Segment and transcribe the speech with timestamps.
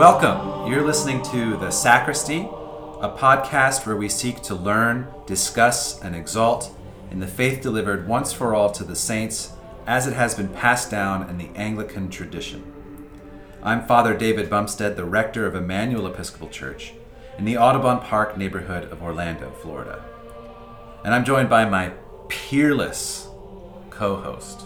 [0.00, 0.72] Welcome.
[0.72, 2.48] You're listening to The Sacristy,
[3.02, 6.74] a podcast where we seek to learn, discuss, and exalt
[7.10, 9.52] in the faith delivered once for all to the saints
[9.86, 12.64] as it has been passed down in the Anglican tradition.
[13.62, 16.94] I'm Father David Bumstead, the rector of Emmanuel Episcopal Church
[17.36, 20.02] in the Audubon Park neighborhood of Orlando, Florida.
[21.04, 21.92] And I'm joined by my
[22.30, 23.28] peerless
[23.90, 24.62] co host,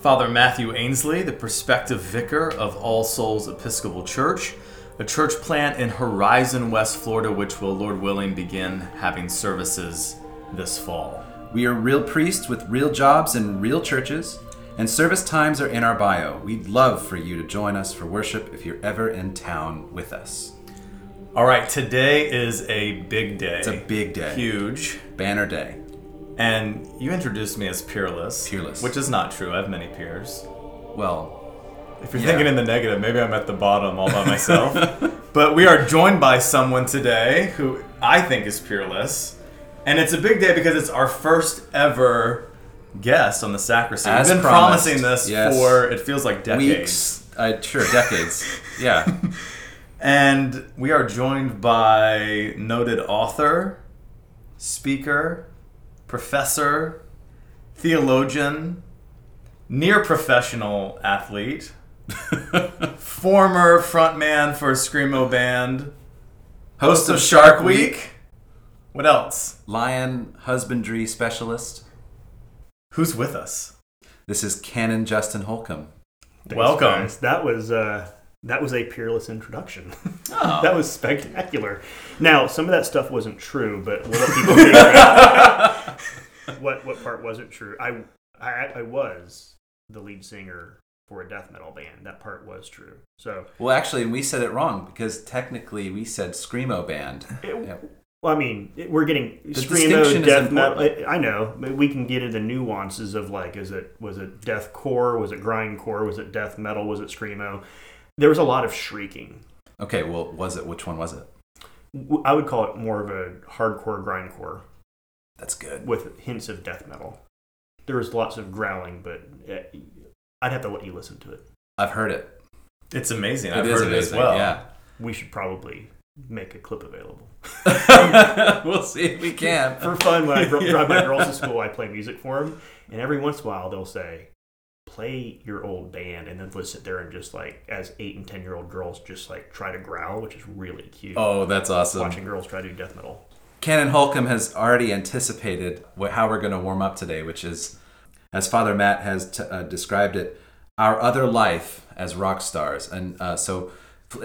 [0.00, 4.54] Father Matthew Ainsley, the prospective vicar of All Souls Episcopal Church,
[5.00, 10.14] a church plant in Horizon West Florida, which will, Lord willing, begin having services
[10.52, 11.24] this fall.
[11.52, 14.38] We are real priests with real jobs in real churches,
[14.76, 16.38] and service times are in our bio.
[16.38, 20.12] We'd love for you to join us for worship if you're ever in town with
[20.12, 20.52] us.
[21.34, 23.58] All right, today is a big day.
[23.58, 24.36] It's a big day.
[24.36, 25.00] Huge.
[25.16, 25.80] Banner day.
[26.38, 28.48] And you introduced me as peerless.
[28.48, 28.82] Peerless.
[28.82, 29.52] Which is not true.
[29.52, 30.44] I have many peers.
[30.46, 31.34] Well,
[32.00, 32.28] If you're Yeah.
[32.28, 34.72] thinking in the negative, maybe I'm at the bottom all by myself.
[35.32, 39.34] but we are joined by someone today who I think is peerless.
[39.84, 42.52] And it's a big day because it's our first ever
[43.00, 44.08] guest on the sacristy.
[44.10, 45.56] As We've been promised, promising this yes.
[45.56, 46.78] for it feels like decades.
[46.78, 47.24] weeks.
[47.36, 48.46] Uh, sure, decades.
[48.80, 49.04] yeah.
[50.00, 53.80] And we are joined by noted author,
[54.56, 55.46] speaker,
[56.08, 57.02] professor,
[57.76, 58.82] theologian,
[59.68, 61.72] near professional athlete,
[62.96, 65.92] former frontman for a Screamo band,
[66.80, 68.10] host of Shark Week.
[68.92, 69.60] What else?
[69.66, 71.84] Lion husbandry specialist.
[72.94, 73.76] Who's with us?
[74.26, 75.88] This is Canon Justin Holcomb.
[76.48, 76.88] Thanks, Welcome.
[76.88, 77.18] guys.
[77.18, 78.10] That was uh,
[78.44, 79.92] that was a peerless introduction.
[80.30, 80.60] Oh.
[80.62, 81.80] that was spectacular.
[82.20, 85.74] Now, some of that stuff wasn't true, but we'll let people figure out
[86.68, 87.76] what what part wasn't true.
[87.80, 88.02] I,
[88.40, 89.54] I I was
[89.88, 92.04] the lead singer for a death metal band.
[92.04, 92.98] That part was true.
[93.18, 97.24] So, Well, actually, we said it wrong because technically we said Screamo Band.
[97.42, 97.76] it, Yeah.
[98.22, 100.78] well, I mean, it- we're getting distinction screamo death metal.
[100.80, 104.42] I I know, but we can get into nuances of like, is it was it
[104.42, 105.16] death core?
[105.18, 106.04] Was it grindcore?
[106.06, 106.86] Was it death metal?
[106.86, 107.62] Was it screamo?
[108.18, 109.40] There was a lot of shrieking.
[109.80, 110.66] Okay, well, was it?
[110.66, 111.24] Which one was it?
[112.24, 114.60] I would call it more of a hardcore grindcore
[115.38, 115.86] That's good.
[115.86, 117.20] with hints of death metal.
[117.86, 119.78] There was lots of growling, but uh,
[120.42, 121.40] I'd have to let you listen to it.
[121.78, 122.40] I've heard it.
[122.92, 123.52] It's amazing.
[123.52, 124.36] It I've is heard it as well.
[124.36, 124.62] Yeah.
[124.98, 125.90] We should probably
[126.28, 127.28] make a clip available.
[128.64, 129.78] we'll see if we can.
[129.78, 132.60] For fun, when I dro- drive my girls to school, I play music for them,
[132.90, 134.28] and every once in a while they'll say,
[134.86, 138.26] "Play your old band," and then they'll sit there and just like, as eight and
[138.26, 141.14] ten year old girls, just like try to growl, which is really cute.
[141.16, 142.00] Oh, that's awesome.
[142.00, 143.27] Watching girls try to do death metal.
[143.68, 147.78] Canon Holcomb has already anticipated what, how we're going to warm up today, which is,
[148.32, 150.40] as Father Matt has t- uh, described it,
[150.78, 152.90] our other life as rock stars.
[152.90, 153.70] And uh, so,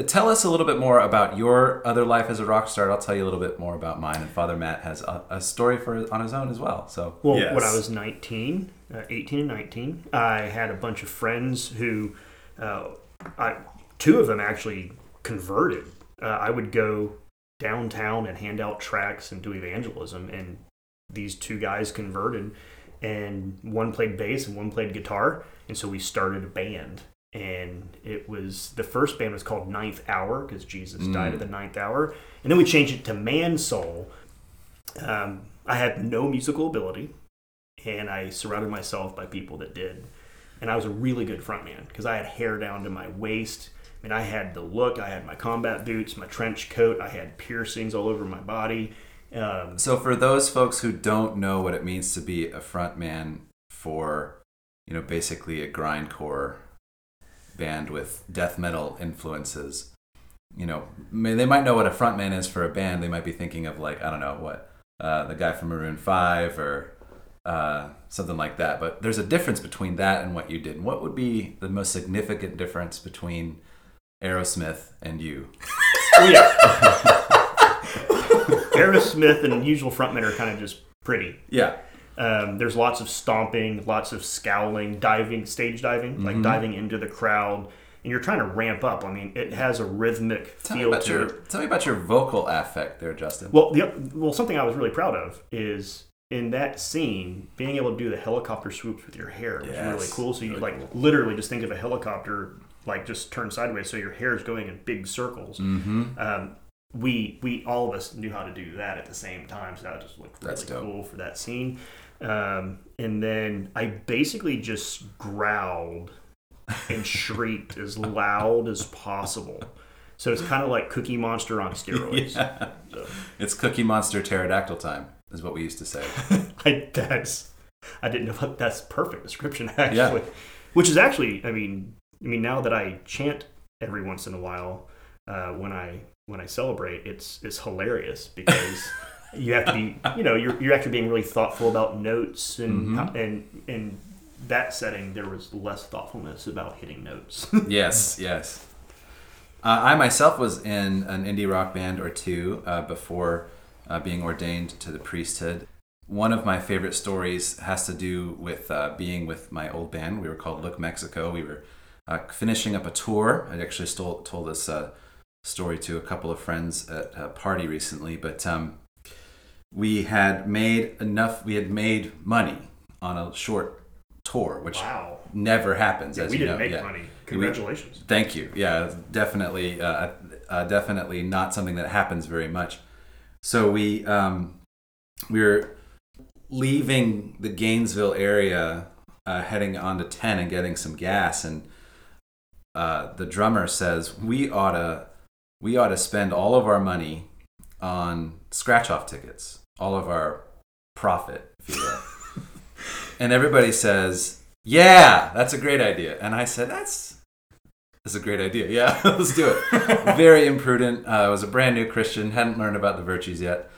[0.07, 2.89] tell us a little bit more about your other life as a rock star.
[2.89, 4.21] I'll tell you a little bit more about mine.
[4.21, 6.87] And Father Matt has a, a story for on his own as well.
[6.87, 7.53] So, Well, Yes.
[7.53, 12.15] when I was 19, uh, 18 and 19, I had a bunch of friends who,
[12.57, 12.91] uh,
[13.37, 13.57] I,
[13.99, 14.93] two of them actually
[15.23, 15.83] converted.
[16.21, 17.15] Uh, I would go
[17.59, 20.57] downtown and hand out tracts and do evangelism, and
[21.09, 22.51] these two guys converted,
[23.01, 27.01] and one played bass and one played guitar, and so we started a band.
[27.33, 31.47] And it was the first band was called Ninth Hour because Jesus died at the
[31.47, 34.11] ninth hour, and then we changed it to Man Soul.
[35.01, 37.09] Um, I had no musical ability
[37.85, 40.05] and I surrounded myself by people that did.
[40.61, 43.69] And I was a really good frontman because I had hair down to my waist.
[44.03, 44.99] I mean, I had the look.
[44.99, 46.99] I had my combat boots, my trench coat.
[46.99, 48.91] I had piercings all over my body.
[49.33, 52.97] Um, so for those folks who don't know what it means to be a front
[52.97, 54.41] man for,
[54.85, 56.57] you know, basically a grindcore
[57.57, 59.93] band with death metal influences,
[60.57, 63.01] you know, they might know what a frontman is for a band.
[63.01, 65.97] They might be thinking of like I don't know what uh, the guy from Maroon
[65.97, 66.93] Five or
[67.45, 68.81] uh, something like that.
[68.81, 70.83] But there's a difference between that and what you did.
[70.83, 73.61] What would be the most significant difference between
[74.23, 75.49] Aerosmith and you?
[76.17, 76.51] oh yeah,
[78.73, 81.35] Aerosmith and usual frontmen are kind of just pretty.
[81.49, 81.77] Yeah.
[82.17, 87.07] Um, there's lots of stomping, lots of scowling, diving, stage diving, like diving into the
[87.07, 87.65] crowd,
[88.03, 89.03] and you're trying to ramp up.
[89.03, 91.49] I mean, it has a rhythmic Tell feel to your it.
[91.49, 93.49] tell me about your vocal affect there, Justin.
[93.51, 97.91] Well, the, well, something I was really proud of is in that scene being able
[97.91, 99.93] to do the helicopter swoops with your hair was Yes.
[99.93, 100.33] really cool.
[100.33, 101.01] So you Really like cool.
[101.01, 102.53] literally just think of a helicopter
[102.85, 105.59] like just turn sideways, so your hair is going in big circles.
[105.59, 106.17] mm-hmm.
[106.17, 106.55] Um,
[106.93, 109.83] we we all of us knew how to do that at the same time, so
[109.83, 110.91] that just looked That's really dope.
[110.91, 111.79] cool for that scene.
[112.21, 116.11] Um, and then I basically just growled
[116.89, 119.61] and shrieked as loud as possible.
[120.17, 122.35] So it's kind of like Cookie Monster on steroids.
[122.35, 122.69] Yeah.
[122.93, 123.07] So,
[123.39, 126.05] It's Cookie Monster pterodactyl time, is what we used to say.
[126.65, 127.49] I, that's
[128.03, 130.21] I didn't know that's perfect description actually.
[130.73, 133.45] Which is actually, I mean, I mean now that I chant
[133.81, 134.87] every once in a while
[135.27, 138.81] uh, when I when I celebrate, it's it's hilarious because
[139.35, 142.89] you have to be, you know, you're you're actually being really thoughtful about notes and
[142.89, 143.15] Mhm.
[143.15, 143.97] and in
[144.47, 147.47] that setting there was less thoughtfulness about hitting notes.
[147.67, 148.65] yes, yes.
[149.63, 153.47] Uh, I myself was in an indie rock band or two uh, before
[153.89, 155.67] uh, being ordained to the priesthood.
[156.07, 160.21] One of my favorite stories has to do with uh, being with my old band.
[160.21, 161.31] We were called Look Mexico.
[161.31, 161.63] We were
[162.07, 163.47] uh, finishing up a tour.
[163.51, 164.91] I actually stole, told this uh,
[165.43, 168.79] story to a couple of friends at a party recently, but um,
[169.73, 171.45] we had made enough.
[171.45, 172.57] We had made money
[173.01, 173.83] on a short
[174.23, 175.19] tour, which wow.
[175.33, 176.17] never happens.
[176.17, 176.65] Yeah, as we you didn't know.
[176.65, 176.81] make yeah.
[176.81, 177.03] money.
[177.25, 178.03] Congratulations.
[178.07, 178.51] Thank you.
[178.55, 180.11] Yeah, definitely, uh,
[180.49, 182.79] uh, definitely not something that happens very much.
[183.41, 184.59] So we um,
[185.29, 185.75] we were
[186.49, 188.87] leaving the Gainesville area,
[189.25, 191.67] uh, heading on to ten and getting some gas, and
[192.75, 195.07] uh, the drummer says we oughta
[195.61, 197.29] we ought to spend all of our money
[197.81, 200.43] on scratch off tickets, all of our
[200.95, 202.43] profit, if you will.
[203.19, 207.21] and everybody says, "Yeah, that's a great idea." And I said, "That's
[208.03, 208.67] that's a great idea.
[208.69, 211.07] Yeah, let's do it." Very imprudent.
[211.07, 213.69] Uh, I was a brand new Christian, hadn't learned about the virtues yet.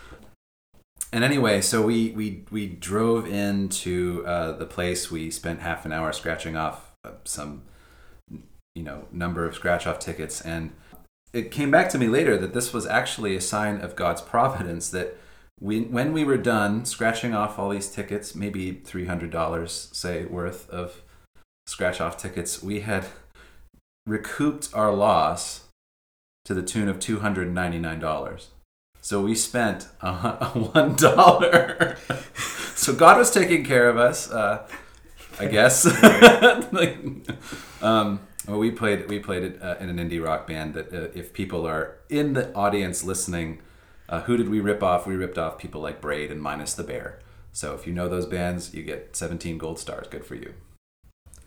[1.12, 5.12] And anyway, so we we we drove into uh, the place.
[5.12, 7.64] We spent half an hour scratching off uh, some,
[8.76, 10.72] you know, number of scratch off tickets, and
[11.34, 14.90] it came back to me later that this was actually a sign of God's providence
[14.92, 15.18] that
[15.60, 20.26] we, when we were done scratching off all these tickets, maybe three hundred dollars, say,
[20.26, 21.02] worth of
[21.66, 23.06] scratch off tickets, we had
[24.06, 25.68] recouped our loss
[26.44, 28.50] to the tune of two hundred ninety nine dollars.
[29.02, 31.98] So we spent uh, one dollar.
[32.76, 34.68] so God was taking care of us, uh,
[35.40, 35.86] I guess.
[36.72, 36.98] like,
[37.82, 40.74] um, well, we played we played it uh, in an indie rock band.
[40.74, 43.62] That uh, if people are in the audience listening,
[44.08, 45.08] uh, who did we rip off?
[45.08, 47.20] We ripped off people like Braid and Minus the Bear.
[47.52, 50.08] So if you know those bands, you get 17 gold stars.
[50.10, 50.54] Good for you.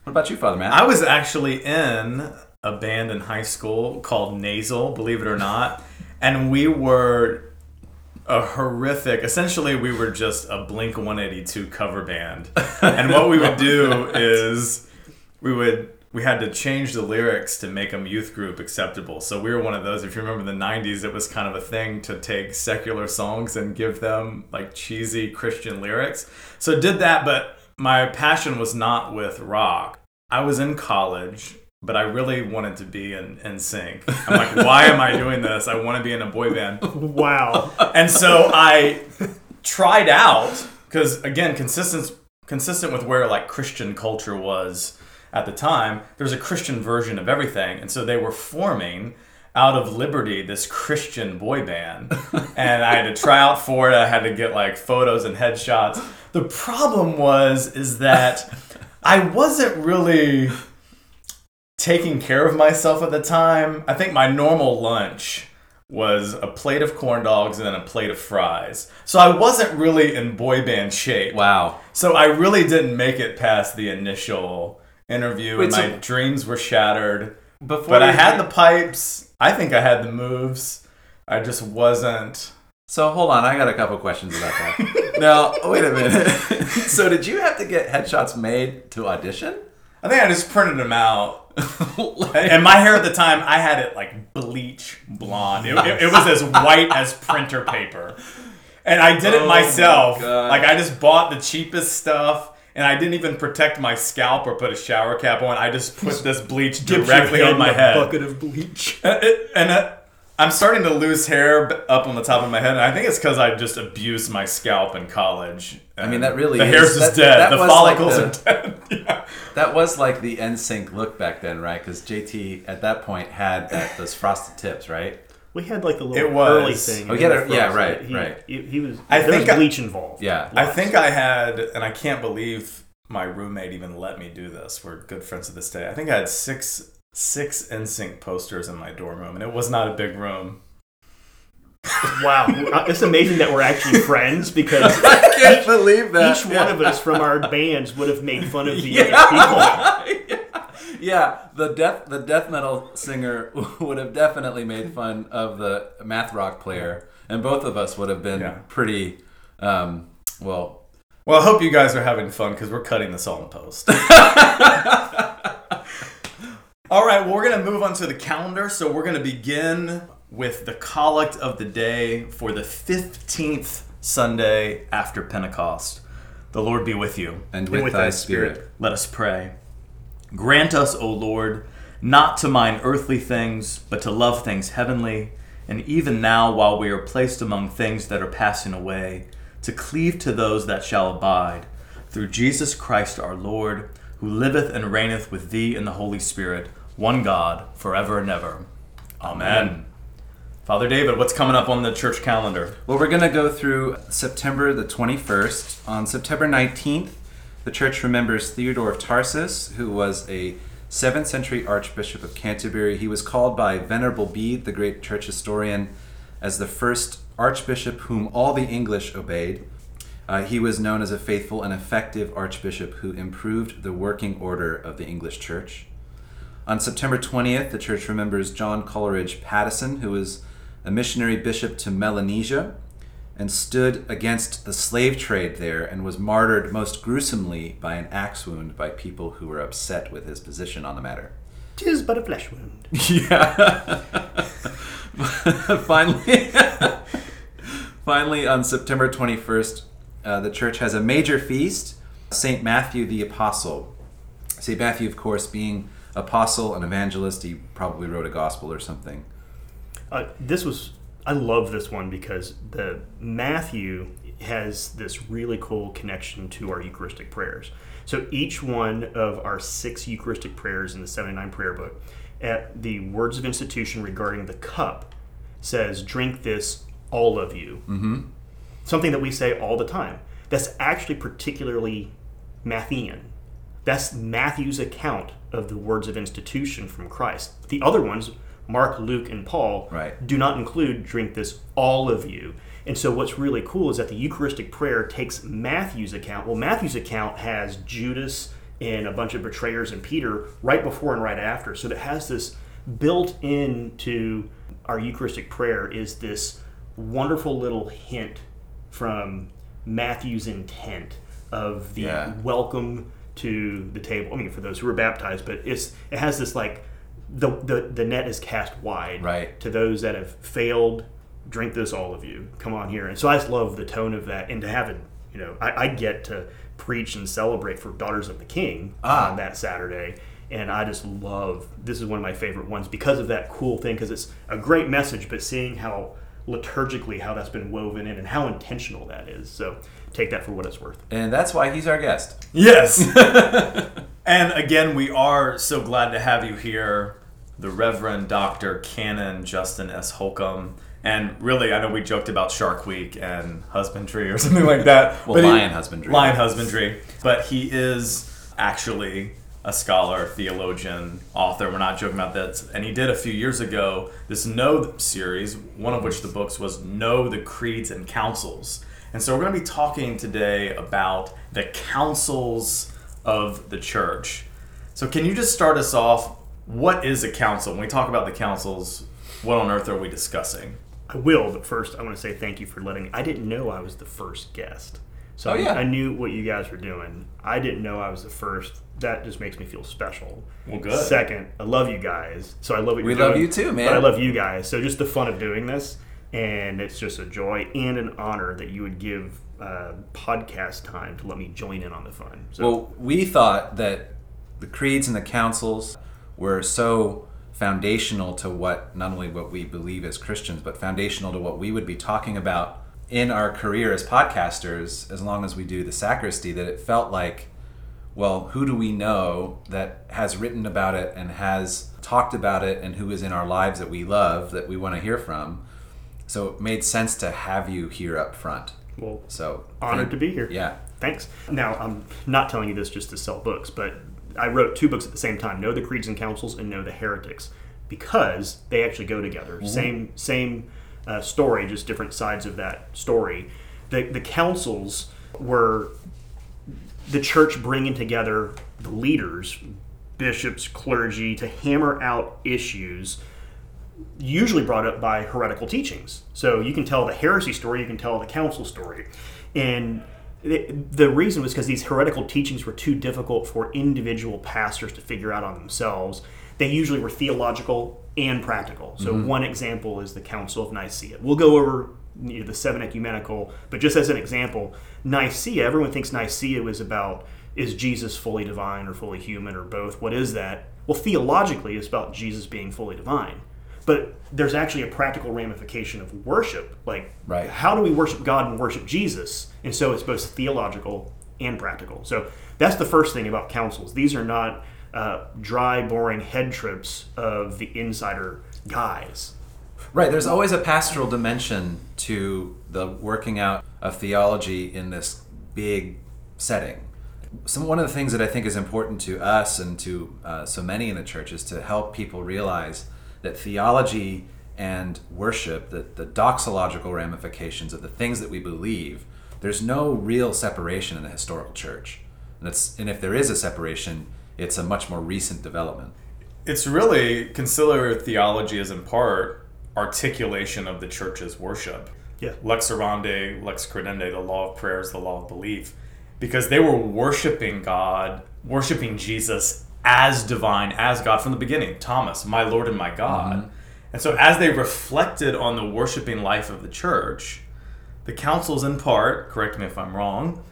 [0.04, 0.72] What about you, Father Matt?
[0.72, 5.82] I was actually in a band in high school called Nasal, believe it or not,
[6.20, 7.52] and we were
[8.26, 9.22] a horrific.
[9.22, 12.48] Essentially, we were just a Blink 182 cover band,
[12.82, 14.88] and what we would do is
[15.42, 19.20] we would we had to change the lyrics to make them youth group acceptable.
[19.20, 20.02] So we were one of those.
[20.02, 23.54] If you remember the '90s, it was kind of a thing to take secular songs
[23.54, 26.28] and give them like cheesy Christian lyrics.
[26.58, 30.00] So I did that, but my passion was not with rock.
[30.28, 34.02] I was in college, but I really wanted to be in, NSYNC.
[34.26, 35.68] I'm like, why am I doing this?
[35.68, 36.80] I want to be in a boy band.
[36.96, 37.70] Wow.
[37.94, 39.04] And so I
[39.62, 42.10] tried out because again, consistent
[42.46, 44.97] consistent with where like Christian culture was
[45.32, 46.02] at the time.
[46.16, 49.14] there was a Christian version of everything, and so they were forming
[49.54, 52.12] out of Liberty this Christian boy band,
[52.56, 53.94] and I had to try out for it.
[53.94, 56.02] I had to get like photos and headshots.
[56.32, 58.52] The problem was is that
[59.02, 60.50] I wasn't really
[61.78, 63.84] taking care of myself at the time.
[63.86, 65.48] I think my normal lunch
[65.90, 68.90] was a plate of corn dogs and then a plate of fries.
[69.06, 71.34] So I wasn't really in boy band shape.
[71.34, 71.80] wow.
[71.94, 76.56] So I really didn't make it past the initial interview Wait, and my dreams were
[76.56, 77.36] shattered.
[77.66, 79.32] Before But I had the pipes.
[79.40, 80.86] I think I had the moves.
[81.26, 82.52] I just wasn't.
[82.86, 85.16] So hold on, I got a couple questions about that.
[85.18, 86.28] now, wait a minute.
[86.68, 89.56] so did you have to get headshots made to audition?
[90.02, 91.52] I think I just printed them out.
[92.34, 95.66] and my hair at the time, I had it like bleach blonde.
[95.66, 98.16] It, it- it was as white as printer paper.
[98.84, 100.20] And I did it Oh my myself.
[100.20, 100.48] God.
[100.48, 102.52] Like I just bought the cheapest stuff.
[102.78, 105.56] And I didn't even protect my scalp or put a shower cap on.
[105.58, 107.94] I just put this bleach directly on my a head.
[107.96, 109.00] bucket of bleach.
[109.02, 109.20] And,
[109.56, 109.94] and uh,
[110.38, 113.08] I'm starting to lose hair up on the top of my head, and I think
[113.08, 115.80] it's because I just abused my scalp in college.
[115.96, 117.38] I mean, that really the is- hair's just that- dead.
[117.40, 118.78] that the was like follicles the- are dead.
[118.92, 119.24] yeah.
[119.56, 121.80] That was like the NSYNC look back then, right?
[121.84, 125.18] Because JT at that point had that those frosted tips, right?
[125.58, 126.48] We had like the little It was.
[126.48, 127.10] curly thing.
[127.10, 128.44] Oh, yeah, the there- yeah, right, He, right.
[128.46, 128.96] He, he was.
[129.10, 130.22] I there think was I- bleach involved.
[130.22, 130.50] Yeah.
[130.54, 134.84] I think I had, and I can't believe my roommate even let me do this.
[134.84, 135.88] We're good friends to this day.
[135.88, 139.68] I think I had six six NSYNC posters in my dorm room, and it was
[139.68, 140.60] not a big room.
[142.22, 146.36] Wow, Uh, it's amazing that we're actually friends because I can't believe that.
[146.36, 150.17] each one of us from our bands would have made fun of the other people.
[151.00, 151.48] Yeah.
[151.54, 156.60] the death the death metal singer would have definitely made fun of the math rock
[156.60, 158.58] player, and both of us would have been Yeah.
[158.68, 159.18] pretty.
[159.60, 160.08] Um,
[160.40, 160.82] well,
[161.26, 163.88] Well, I hope you guys are having fun because we're cutting this all in post.
[166.90, 168.68] all right, well, we're going to move on to the calendar.
[168.68, 174.86] So we're going to begin with the collect of the day for the 15th Sunday
[174.92, 176.00] after Pentecost.
[176.52, 177.42] The Lord be with you.
[177.52, 178.54] and with, with thy thy spirit.
[178.56, 178.70] spirit.
[178.78, 179.52] Let us pray.
[180.34, 181.66] Grant us, O Lord,
[182.02, 185.32] not to mind earthly things, but to love things heavenly,
[185.66, 189.26] and even now, while we are placed among things that are passing away,
[189.62, 191.66] to cleave to those that shall abide,
[192.08, 196.68] through Jesus Christ our Lord, who liveth and reigneth with thee in the Holy Spirit,
[196.96, 198.66] one God, forever and ever.
[199.20, 199.84] Amen.
[200.64, 202.76] Father David, what's coming up on the church calendar?
[202.86, 205.88] Well, we're going to go through September the 21st.
[205.88, 207.10] On September 19th,
[207.68, 210.54] the church remembers Theodore of Tarsus, who was a
[210.88, 212.96] 7th century Archbishop of Canterbury.
[212.96, 215.90] He was called by Venerable Bede, the great church historian,
[216.40, 219.64] as the first Archbishop whom all the English obeyed.
[220.26, 224.74] Uh, he was known as a faithful and effective Archbishop who improved the working order
[224.74, 225.88] of the English Church.
[226.66, 230.40] On September 20th, the church remembers John Coleridge Patteson, who was
[230.86, 232.76] a missionary bishop to Melanesia
[233.38, 238.46] and stood against the slave trade there and was martyred most gruesomely by an axe
[238.46, 241.32] wound by people who were upset with his position on the matter.
[241.76, 242.88] Tis but a flesh wound.
[243.08, 244.02] Yeah.
[245.86, 246.50] finally,
[248.04, 249.82] finally, on September 21st,
[250.24, 251.96] uh, the church has a major feast
[252.30, 252.62] St.
[252.62, 253.94] Matthew the Apostle.
[254.48, 254.78] St.
[254.78, 259.24] Matthew, of course, being apostle and evangelist, he probably wrote a gospel or something.
[260.10, 260.90] Uh, this was
[261.28, 264.08] I love this one because the Matthew
[264.40, 267.70] has this really cool connection to our Eucharistic prayers.
[268.06, 272.00] So each one of our six Eucharistic prayers in the 79 prayer book,
[272.40, 275.14] at the words of institution regarding the cup,
[275.60, 278.20] says, "Drink this, all of you." Mm-hmm.
[278.84, 280.20] Something that we say all the time.
[280.48, 282.10] That's actually particularly
[282.64, 283.20] Matthean.
[283.84, 287.68] That's Matthew's account of the words of institution from Christ.
[287.68, 288.30] The other ones,
[288.68, 290.24] Mark, Luke, and Paul, Right.
[290.24, 292.54] do not include drink this, all of you.
[292.86, 296.46] And so what's really cool is that the Eucharistic prayer takes Matthew's account.
[296.46, 301.22] Well, Matthew's account has Judas and a bunch of betrayers and Peter right before and
[301.22, 301.74] right after.
[301.74, 302.56] So it has this
[302.98, 304.48] built into
[304.86, 306.60] our Eucharistic prayer is this
[306.96, 308.38] wonderful little hint
[308.90, 309.48] from
[309.84, 311.18] Matthew's intent
[311.52, 312.32] of the Yeah.
[312.42, 314.32] welcome to the table.
[314.32, 316.82] I mean, for those who are baptized, but it's it has this like
[317.30, 319.58] the the, the net is cast wide Right.
[319.60, 321.04] to those that have failed.
[321.48, 322.48] Drink this, all of you.
[322.58, 323.06] Come on here.
[323.06, 324.96] And so I just love the tone of that, and to have it,
[325.32, 329.30] you know, I, I get to preach and celebrate for Daughters of the King Ah.
[329.30, 330.16] on that Saturday,
[330.50, 331.66] and I just love.
[331.82, 334.58] This is one of my favorite ones because of that cool thing, because it's a
[334.58, 336.16] great message, but seeing how
[336.46, 339.48] liturgically how that's been woven in and how intentional that is.
[339.50, 339.76] So
[340.12, 341.02] take that for what it's worth.
[341.10, 342.46] And that's why he's our guest.
[342.52, 342.98] Yes.
[344.28, 347.16] and again, we are so glad to have you here,
[347.58, 348.78] the Reverend Dr.
[348.80, 350.10] Canon Justin S.
[350.10, 350.74] Holcomb.
[351.02, 355.26] And really, I know we joked about Shark Week and husbandry or something like that.
[355.26, 356.12] Well, he- lion husbandry.
[356.12, 357.00] Lion husbandry.
[357.22, 359.32] But he is actually
[359.64, 361.70] a scholar, theologian, author.
[361.70, 362.62] We're not joking about that.
[362.74, 366.60] And he did a few years ago this Know series, one of which the books
[366.60, 368.84] was Know the Creeds and Councils.
[369.14, 372.92] And so we're going to be talking today about the councils
[373.24, 374.44] of the church.
[374.94, 376.36] So can you just start us off?
[376.66, 377.72] What is a council?
[377.72, 379.06] When we talk about the councils,
[379.42, 380.76] what on earth are we discussing?
[381.08, 383.10] I will, but first I want to say thank you for letting me.
[383.14, 384.98] I didn't know I was the first guest.
[385.36, 385.72] So Oh, I- yeah.
[385.74, 387.26] I knew what you guys were doing.
[387.44, 388.80] I didn't know I was the first.
[389.00, 390.42] That just makes me feel special.
[390.66, 390.98] Well, good.
[391.06, 392.56] Second, I love you guys.
[392.60, 393.86] So I love what We you're love doing, you too, man.
[393.86, 394.68] But I love you guys.
[394.68, 395.96] So just the fun of doing this,
[396.32, 401.16] and it's just a joy and an honor that you would give uh, podcast time
[401.18, 402.46] to let me join in on the fun.
[402.52, 404.14] So Well, we thought that
[404.60, 405.96] the creeds and the councils
[406.36, 411.38] were so foundational to what not only what we believe as Christians, but foundational to
[411.38, 415.64] what we would be talking about in our career as podcasters, as long as we
[415.64, 417.48] do the sacristy, that it felt like,
[418.14, 422.82] well, who do we know that has written about it and has talked about it
[422.82, 425.64] and who is in our lives that we love that we want to hear from?
[426.28, 428.72] So it made sense to have you here up front.
[428.96, 430.46] well, So honored to be here.
[430.50, 430.76] Yeah.
[431.00, 431.28] Thanks.
[431.50, 433.94] Now, I'm not telling you this just to sell books, but
[434.36, 436.82] I wrote two books at the same time: Know the Creeds and Councils and Know
[436.82, 437.50] the Heretics,
[437.88, 439.64] because they actually go together.
[439.66, 440.70] Same same
[441.06, 443.50] uh, story, just different sides of that story.
[443.90, 445.92] The the councils were
[447.10, 449.58] the church bringing together the leaders
[450.18, 453.18] bishops, clergy to hammer out issues
[454.18, 456.22] usually brought up by heretical teachings.
[456.32, 459.06] So you can tell the heresy story, you can tell the council story.
[459.54, 460.02] And
[460.42, 465.32] the, reason was because these heretical teachings were too difficult for individual pastors to figure
[465.32, 466.22] out on themselves.
[466.58, 468.96] They usually were theological and practical.
[468.98, 469.26] So mm-hmm.
[469.26, 471.18] one example is the Council of Nicaea.
[471.20, 471.90] We'll go over
[472.20, 474.74] you know, the seven ecumenical, but just as an example,
[475.04, 480.00] Nicaea, everyone thinks Nicaea was about is Jesus fully divine or fully human or both?
[480.00, 480.68] What is that?
[480.86, 483.40] Well, theologically, it's about Jesus being fully divine.
[483.88, 486.76] But there's actually a practical ramification of worship.
[486.84, 487.48] Like, Right.
[487.48, 489.46] how do we worship God and worship Jesus?
[489.64, 492.04] And so it's both theological and practical.
[492.04, 492.26] So
[492.58, 493.94] that's the first thing about councils.
[493.94, 499.32] These are not uh, dry, boring head trips of the insider guys.
[499.94, 505.22] Right, there's always a pastoral dimension to the working out of theology in this
[505.54, 505.96] big
[506.36, 506.86] setting.
[507.46, 510.44] Some one of the things that I think is important to us and to uh,
[510.44, 512.84] so many in the church is to help people realize
[513.22, 519.04] that theology and worship, the, the doxological ramifications of the things that we believe,
[519.40, 522.00] there's no real separation in the historical church.
[522.40, 524.06] And, it's, and if there is a separation,
[524.36, 525.92] it's a much more recent development.
[526.44, 529.46] It's really conciliar theology is in part
[529.76, 531.90] articulation of the church's worship.
[532.20, 532.32] Yeah.
[532.42, 535.74] Lex orandi, lex credendi, the law of prayers, the law of belief.
[536.18, 541.78] Because they were worshiping God, worshiping Jesus as divine, as God from the beginning.
[541.78, 543.36] Thomas, my Lord and my God.
[543.36, 543.50] Mm-hmm.
[543.92, 547.42] And so as they reflected on the worshiping life of the church,
[548.04, 550.44] the councils in part, correct me if I'm wrong,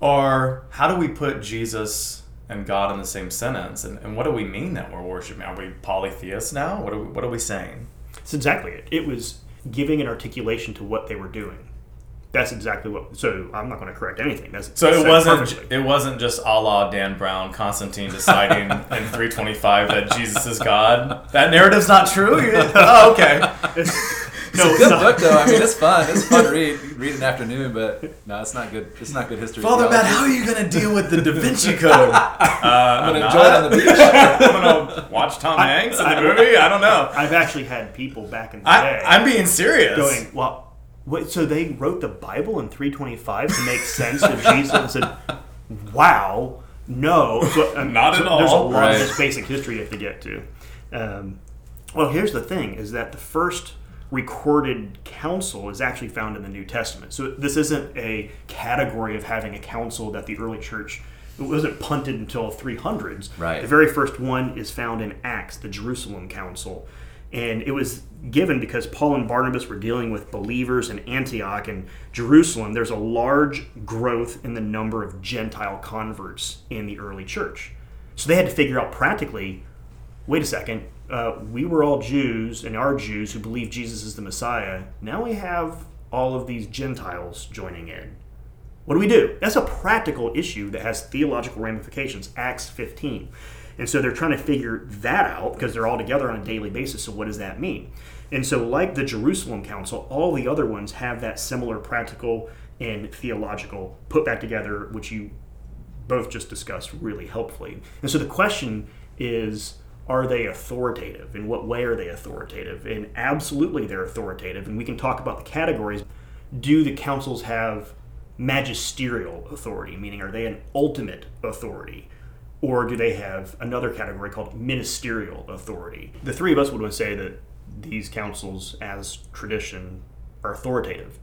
[0.00, 3.84] are how do we put Jesus and God in the same sentence?
[3.84, 5.42] And, and what do we mean that we're worshiping?
[5.42, 6.82] Are we polytheists now?
[6.82, 7.86] What are we, what are we saying?
[8.18, 8.88] It's exactly it.
[8.90, 9.40] It was
[9.70, 11.70] giving an articulation to what they were doing.
[12.34, 13.16] That's exactly what.
[13.16, 14.52] So I'm not going to correct anything.
[14.52, 15.76] That's So it wasn't perfectly.
[15.76, 21.30] it wasn't just a la Dan Brown, Constantine deciding in 325 that Jesus is God.
[21.32, 22.34] That narrative's not true.
[22.76, 23.38] Oh, okay.
[24.56, 25.02] no, It's a good not.
[25.02, 25.30] book, though.
[25.38, 26.06] I mean, it's fun.
[26.10, 26.72] It's fun to read.
[26.72, 28.92] You can read in an afternoon, but no, it's not good.
[29.00, 29.62] It's not good history.
[29.62, 29.96] Father theology.
[30.02, 31.92] Matt, how are you going to deal with the Da Vinci Code?
[31.92, 33.86] Uh, I'm I'm gonna enjoy it on the beach.
[33.88, 34.38] I'm
[34.88, 36.56] gonna watch Tom Hanks in the movie.
[36.56, 37.10] I don't know.
[37.14, 39.96] I've actually had people back in the I, day I'm being serious.
[39.96, 40.63] going, well,
[41.04, 44.72] what, so they wrote the Bible in 325 to make sense of Jesus?
[44.72, 45.16] I said,
[45.92, 47.42] wow, no.
[47.54, 48.38] So, um, Not so at all.
[48.38, 48.92] There's a lot Right.
[48.94, 50.42] of this basic history you have to get to.
[50.92, 51.38] Um,
[51.94, 53.74] well, here's the thing: is that the first
[54.10, 57.12] recorded council is actually found in the New Testament.
[57.12, 61.02] So this isn't a category of having a council that the early church.
[61.36, 63.28] It wasn't punted until 300s.
[63.36, 63.60] Right.
[63.60, 66.86] The very first one is found in Acts, the Jerusalem Council.
[67.34, 71.86] And it was given because Paul and Barnabas were dealing with believers in Antioch and
[72.12, 72.72] Jerusalem.
[72.72, 77.72] There's a large growth in the number of Gentile converts in the early church.
[78.16, 79.64] So they had to figure out practically
[80.26, 84.16] wait a second, uh, we were all Jews and are Jews who believe Jesus is
[84.16, 84.84] the Messiah.
[85.00, 88.16] Now we have all of these Gentiles joining in.
[88.84, 89.36] What do we do?
[89.40, 92.30] That's a practical issue that has theological ramifications.
[92.36, 93.28] Acts 15.
[93.78, 96.70] And so they're trying to figure that out because they're all together on a daily
[96.70, 97.04] basis.
[97.04, 97.90] So, what does that mean?
[98.30, 103.12] And so, like the Jerusalem Council, all the other ones have that similar practical and
[103.12, 105.30] theological put back together, which you
[106.06, 107.80] both just discussed really helpfully.
[108.02, 111.34] And so, the question is are they authoritative?
[111.34, 112.86] In what way are they authoritative?
[112.86, 114.66] And absolutely they're authoritative.
[114.68, 116.04] And we can talk about the categories.
[116.60, 117.94] Do the councils have
[118.36, 122.08] magisterial authority, meaning are they an ultimate authority?
[122.64, 126.14] Or do they have another category called ministerial authority?
[126.22, 127.42] The three of us would say that
[127.78, 130.00] these councils, as tradition,
[130.42, 131.18] are authoritative.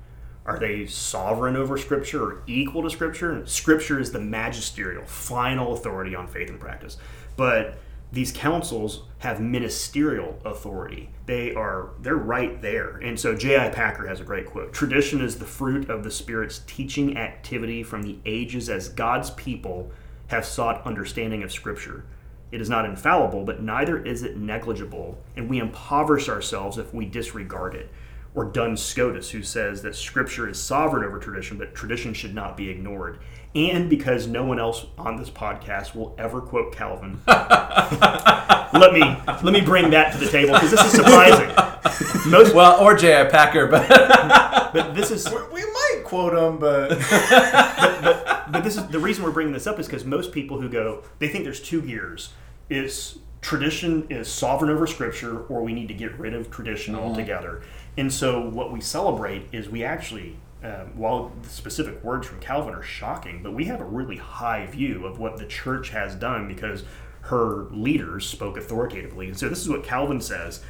[0.45, 3.43] Are they sovereign over Scripture or equal to Scripture?
[3.47, 6.97] Scripture is the magisterial, final authority on faith and practice.
[7.37, 7.79] But
[8.11, 11.09] these councils have ministerial authority.
[11.25, 12.97] They are they're right there.
[12.97, 13.69] And so J.I.
[13.69, 14.73] Packer has a great quote.
[14.73, 19.91] Tradition is the fruit of the Spirit's teaching activity from the ages as God's people
[20.31, 22.05] have sought understanding of Scripture.
[22.53, 27.05] It is not infallible, but neither is it negligible, and we impoverish ourselves if we
[27.05, 27.89] disregard it.
[28.33, 32.55] Or Duns Scotus, who says that Scripture is sovereign over tradition, but tradition should not
[32.55, 33.19] be ignored.
[33.53, 39.01] And because no one else on this podcast will ever quote Calvin, let me
[39.43, 41.49] let me bring that to the table because this is surprising.
[42.31, 43.25] Most, Well, or J.I.
[43.25, 43.89] Packer, but
[44.73, 46.97] but this is We might quote him, but
[48.51, 51.03] but this is the reason we're bringing this up is because most people who go
[51.19, 52.31] they think there's two gears
[52.69, 57.03] is tradition is sovereign over scripture or we need to get rid of tradition mm-hmm.
[57.03, 57.63] altogether
[57.97, 62.73] and so what we celebrate is we actually um, while the specific words from calvin
[62.73, 66.47] are shocking but we have a really high view of what the church has done
[66.47, 66.83] because
[67.21, 69.27] her leaders spoke authoritatively.
[69.27, 70.63] And so this is what Calvin says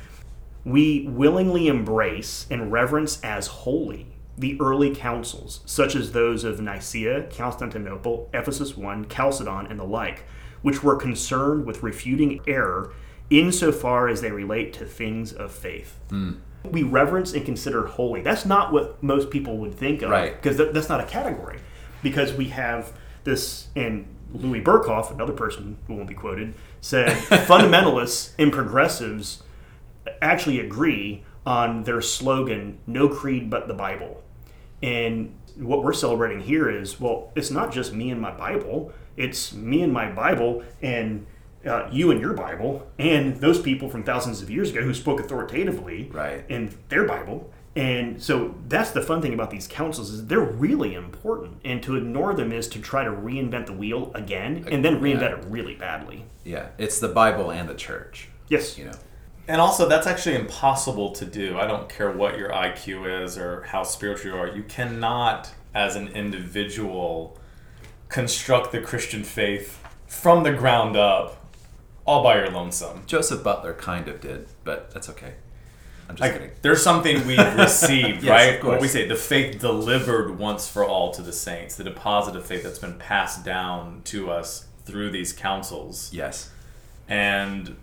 [0.64, 7.24] We willingly embrace and reverence as holy the early councils, such as those of Nicaea,
[7.36, 10.24] Constantinople, Ephesus I, Chalcedon, and the like,
[10.62, 12.94] which were concerned with refuting error
[13.30, 16.00] insofar as they relate to things of faith.
[16.64, 18.22] We reverence and consider holy.
[18.22, 20.40] That's not what most people would think of, Right.
[20.40, 21.60] Because th- that's not a category.
[22.04, 22.94] Because we have
[23.24, 27.10] this, and Louis Berkhof, another person who won't be quoted, said
[27.48, 29.44] fundamentalists and progressives
[30.22, 34.24] actually agree on their slogan, no creed but the Bible.
[34.84, 39.54] And what we're celebrating here is well, it's not just me and my Bible, it's
[39.54, 41.26] me and my Bible and
[41.66, 45.20] uh, you and your Bible, and those people from thousands of years ago who spoke
[45.20, 46.44] authoritatively Right.
[46.50, 47.52] in their Bible.
[47.76, 51.96] And so that's the fun thing about these councils is they're really important, and to
[51.96, 55.38] ignore them is to try to reinvent the wheel again, and then reinvent Yeah.
[55.38, 56.26] it really badly.
[56.44, 58.28] Yeah, it's the Bible and the church.
[58.50, 58.92] Yes, You know,
[59.48, 61.58] And also, that's actually impossible to do.
[61.58, 64.48] I don't care what your IQ is or how spiritual you are.
[64.48, 67.38] You cannot, as an individual,
[68.10, 71.38] construct the Christian faith from the ground up
[72.06, 73.04] all by your lonesome.
[73.08, 75.34] Joseph Butler kind of did, but that's okay.
[76.10, 76.52] I'm just kidding.
[76.62, 78.60] There's something we've received, Yes, right?
[78.60, 82.36] of What we say, the faith delivered once for all to the saints, the deposit
[82.36, 86.10] of faith that's been passed down to us through these councils.
[86.14, 86.50] Yes.
[87.08, 87.78] And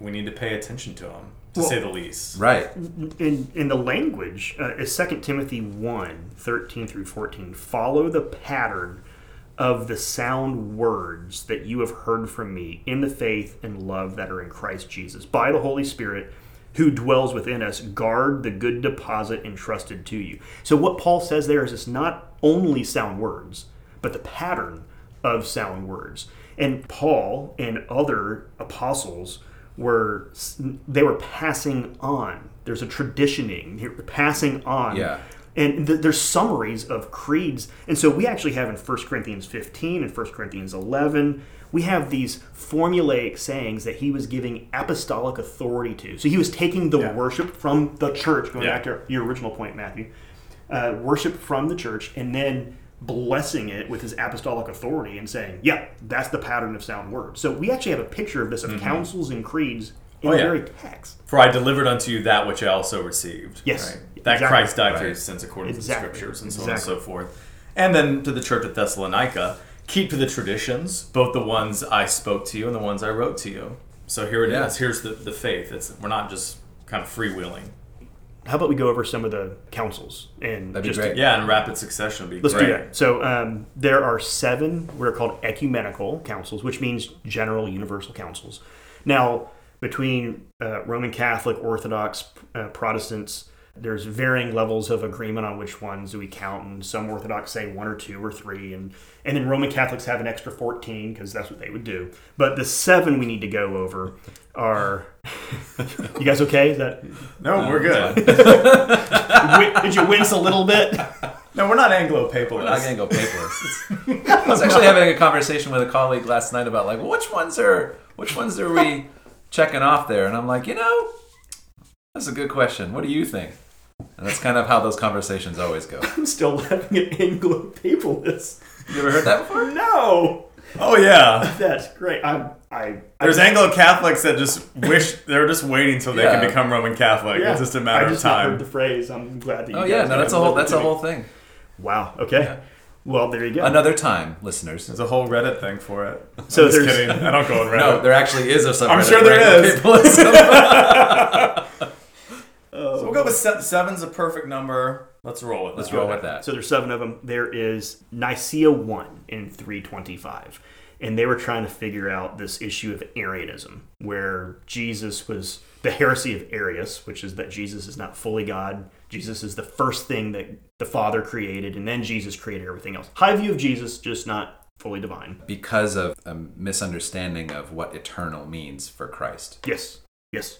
[0.00, 2.38] we need to pay attention to them, to Well- say the least.
[2.38, 2.70] Right.
[3.18, 9.02] in in the language uh, is 2 timothy 1 13 through 14 follow the pattern
[9.58, 14.16] of the sound words that you have heard from me in the faith and love
[14.16, 16.32] that are in christ jesus by the holy spirit
[16.74, 21.46] who dwells within us guard the good deposit entrusted to you so what paul says
[21.46, 23.66] there is it's not only sound words
[24.02, 24.84] but the pattern
[25.24, 29.40] of sound words and paul and other apostles
[29.76, 30.30] were
[30.88, 32.48] they were passing on.
[32.64, 34.96] There's a traditioning, passing on.
[34.96, 35.20] Yeah.
[35.56, 37.68] And th- there's summaries of creeds.
[37.88, 41.42] And so we actually have in 1 Corinthians 15 and 1 Corinthians 11,
[41.72, 46.18] we have these formulaic sayings that he was giving apostolic authority to.
[46.18, 47.14] So he was taking the Yeah.
[47.14, 48.74] worship from the church, going Yeah.
[48.74, 50.06] back to your original point, Matthew,
[50.70, 55.58] uh, worship from the church, and then blessing it with his apostolic authority and saying,
[55.62, 57.40] yeah, that's the pattern of sound words.
[57.40, 59.92] So we actually have a picture of this of councils and creeds
[60.26, 60.48] in Oh, the yeah.
[60.48, 61.16] very text.
[61.26, 63.62] For I delivered unto you that which I also received.
[63.64, 63.94] Yes.
[63.94, 64.24] Right?
[64.24, 64.48] That Exactly.
[64.48, 65.06] Christ died for Right.
[65.06, 66.06] your sins according Exactly.
[66.08, 66.92] to the scriptures and so Exactly.
[66.92, 67.42] on and so forth.
[67.76, 72.06] And then to the church at Thessalonica, keep to the traditions, both the ones I
[72.06, 73.76] spoke to you and the ones I wrote to you.
[74.06, 74.74] So here it is.
[74.74, 74.78] Yeah.
[74.86, 75.72] Here's the, the faith.
[75.72, 77.70] It's we're not just kind of freewheeling.
[78.46, 81.16] How about we go over some of the councils and That'd be just great.
[81.16, 82.66] Yeah, in rapid succession would be Let's great.
[82.66, 82.94] do that.
[82.94, 88.60] So um, there are seven what are called ecumenical councils, which means general universal councils.
[89.04, 89.50] Now,
[89.86, 92.24] between uh, Roman Catholic, Orthodox,
[92.56, 97.52] uh, Protestants, there's varying levels of agreement on which ones we count, and some Orthodox
[97.52, 98.92] say one or two or three, and
[99.24, 102.10] and then Roman Catholics have an extra fourteen because that's what they would do.
[102.36, 104.14] But the seven we need to go over
[104.54, 105.06] are.
[106.18, 106.70] you guys okay?
[106.70, 107.04] Is that
[107.40, 108.14] No, we're good.
[109.82, 110.98] did you wince a little bit?
[111.54, 112.50] no, we're not Anglo papalists.
[112.50, 114.08] We're not gonna go paperless.
[114.08, 117.10] It's- I was actually having a conversation with a colleague last night about like, well,
[117.10, 119.06] which ones are which ones are we
[119.56, 120.26] checking off there?
[120.26, 121.08] And I'm like, you know,
[122.14, 122.92] that's a good question.
[122.92, 123.52] What do you think?
[124.18, 125.98] And that's kind of how those conversations always go.
[126.02, 128.60] I'm still laughing at Anglo papalists.
[128.94, 129.70] You ever heard that before?
[129.72, 130.44] No,
[130.78, 131.54] Oh yeah.
[131.58, 132.22] that's great.
[132.24, 133.00] I'm I.
[133.20, 136.38] There's Anglo Catholics that just wish they're just waiting till they Yeah.
[136.40, 137.40] can become Roman Catholic.
[137.40, 138.50] yeah, It's just a matter I of just not time.
[138.50, 139.10] heard the phrase.
[139.10, 139.70] I'm glad that.
[139.72, 141.24] You Oh yeah, no, that's a whole that's a whole thing.
[141.78, 142.14] Wow.
[142.18, 142.40] Okay.
[142.40, 142.56] Yeah.
[143.06, 143.64] Well, there you go.
[143.64, 144.88] Another time, listeners.
[144.88, 146.28] There's a whole Reddit thing for it.
[146.48, 147.08] So I'm just kidding.
[147.10, 147.78] I don't go on Reddit.
[147.78, 148.88] No, there actually is a subreddit.
[148.90, 149.80] I'm sure there is.
[149.80, 150.18] for is.
[150.18, 151.92] Anglo-papalism.
[152.72, 155.08] so we'll go with se- seven's a perfect number.
[155.22, 155.96] Let's roll with Let's that.
[155.96, 156.44] roll with that.
[156.44, 157.18] So there's seven of them.
[157.22, 160.60] There is Nicaea one in 325,
[161.00, 165.90] and they were trying to figure out this issue of Arianism, where Jesus was the
[165.90, 168.90] heresy of Arius, which is that Jesus is not fully God.
[169.08, 170.46] Jesus is the first thing that
[170.78, 173.10] the Father created, and then Jesus created everything else.
[173.14, 175.40] High view of Jesus, just not fully divine.
[175.46, 179.58] because of a misunderstanding of what eternal means for Christ.
[179.66, 180.00] Yes,
[180.32, 180.58] yes.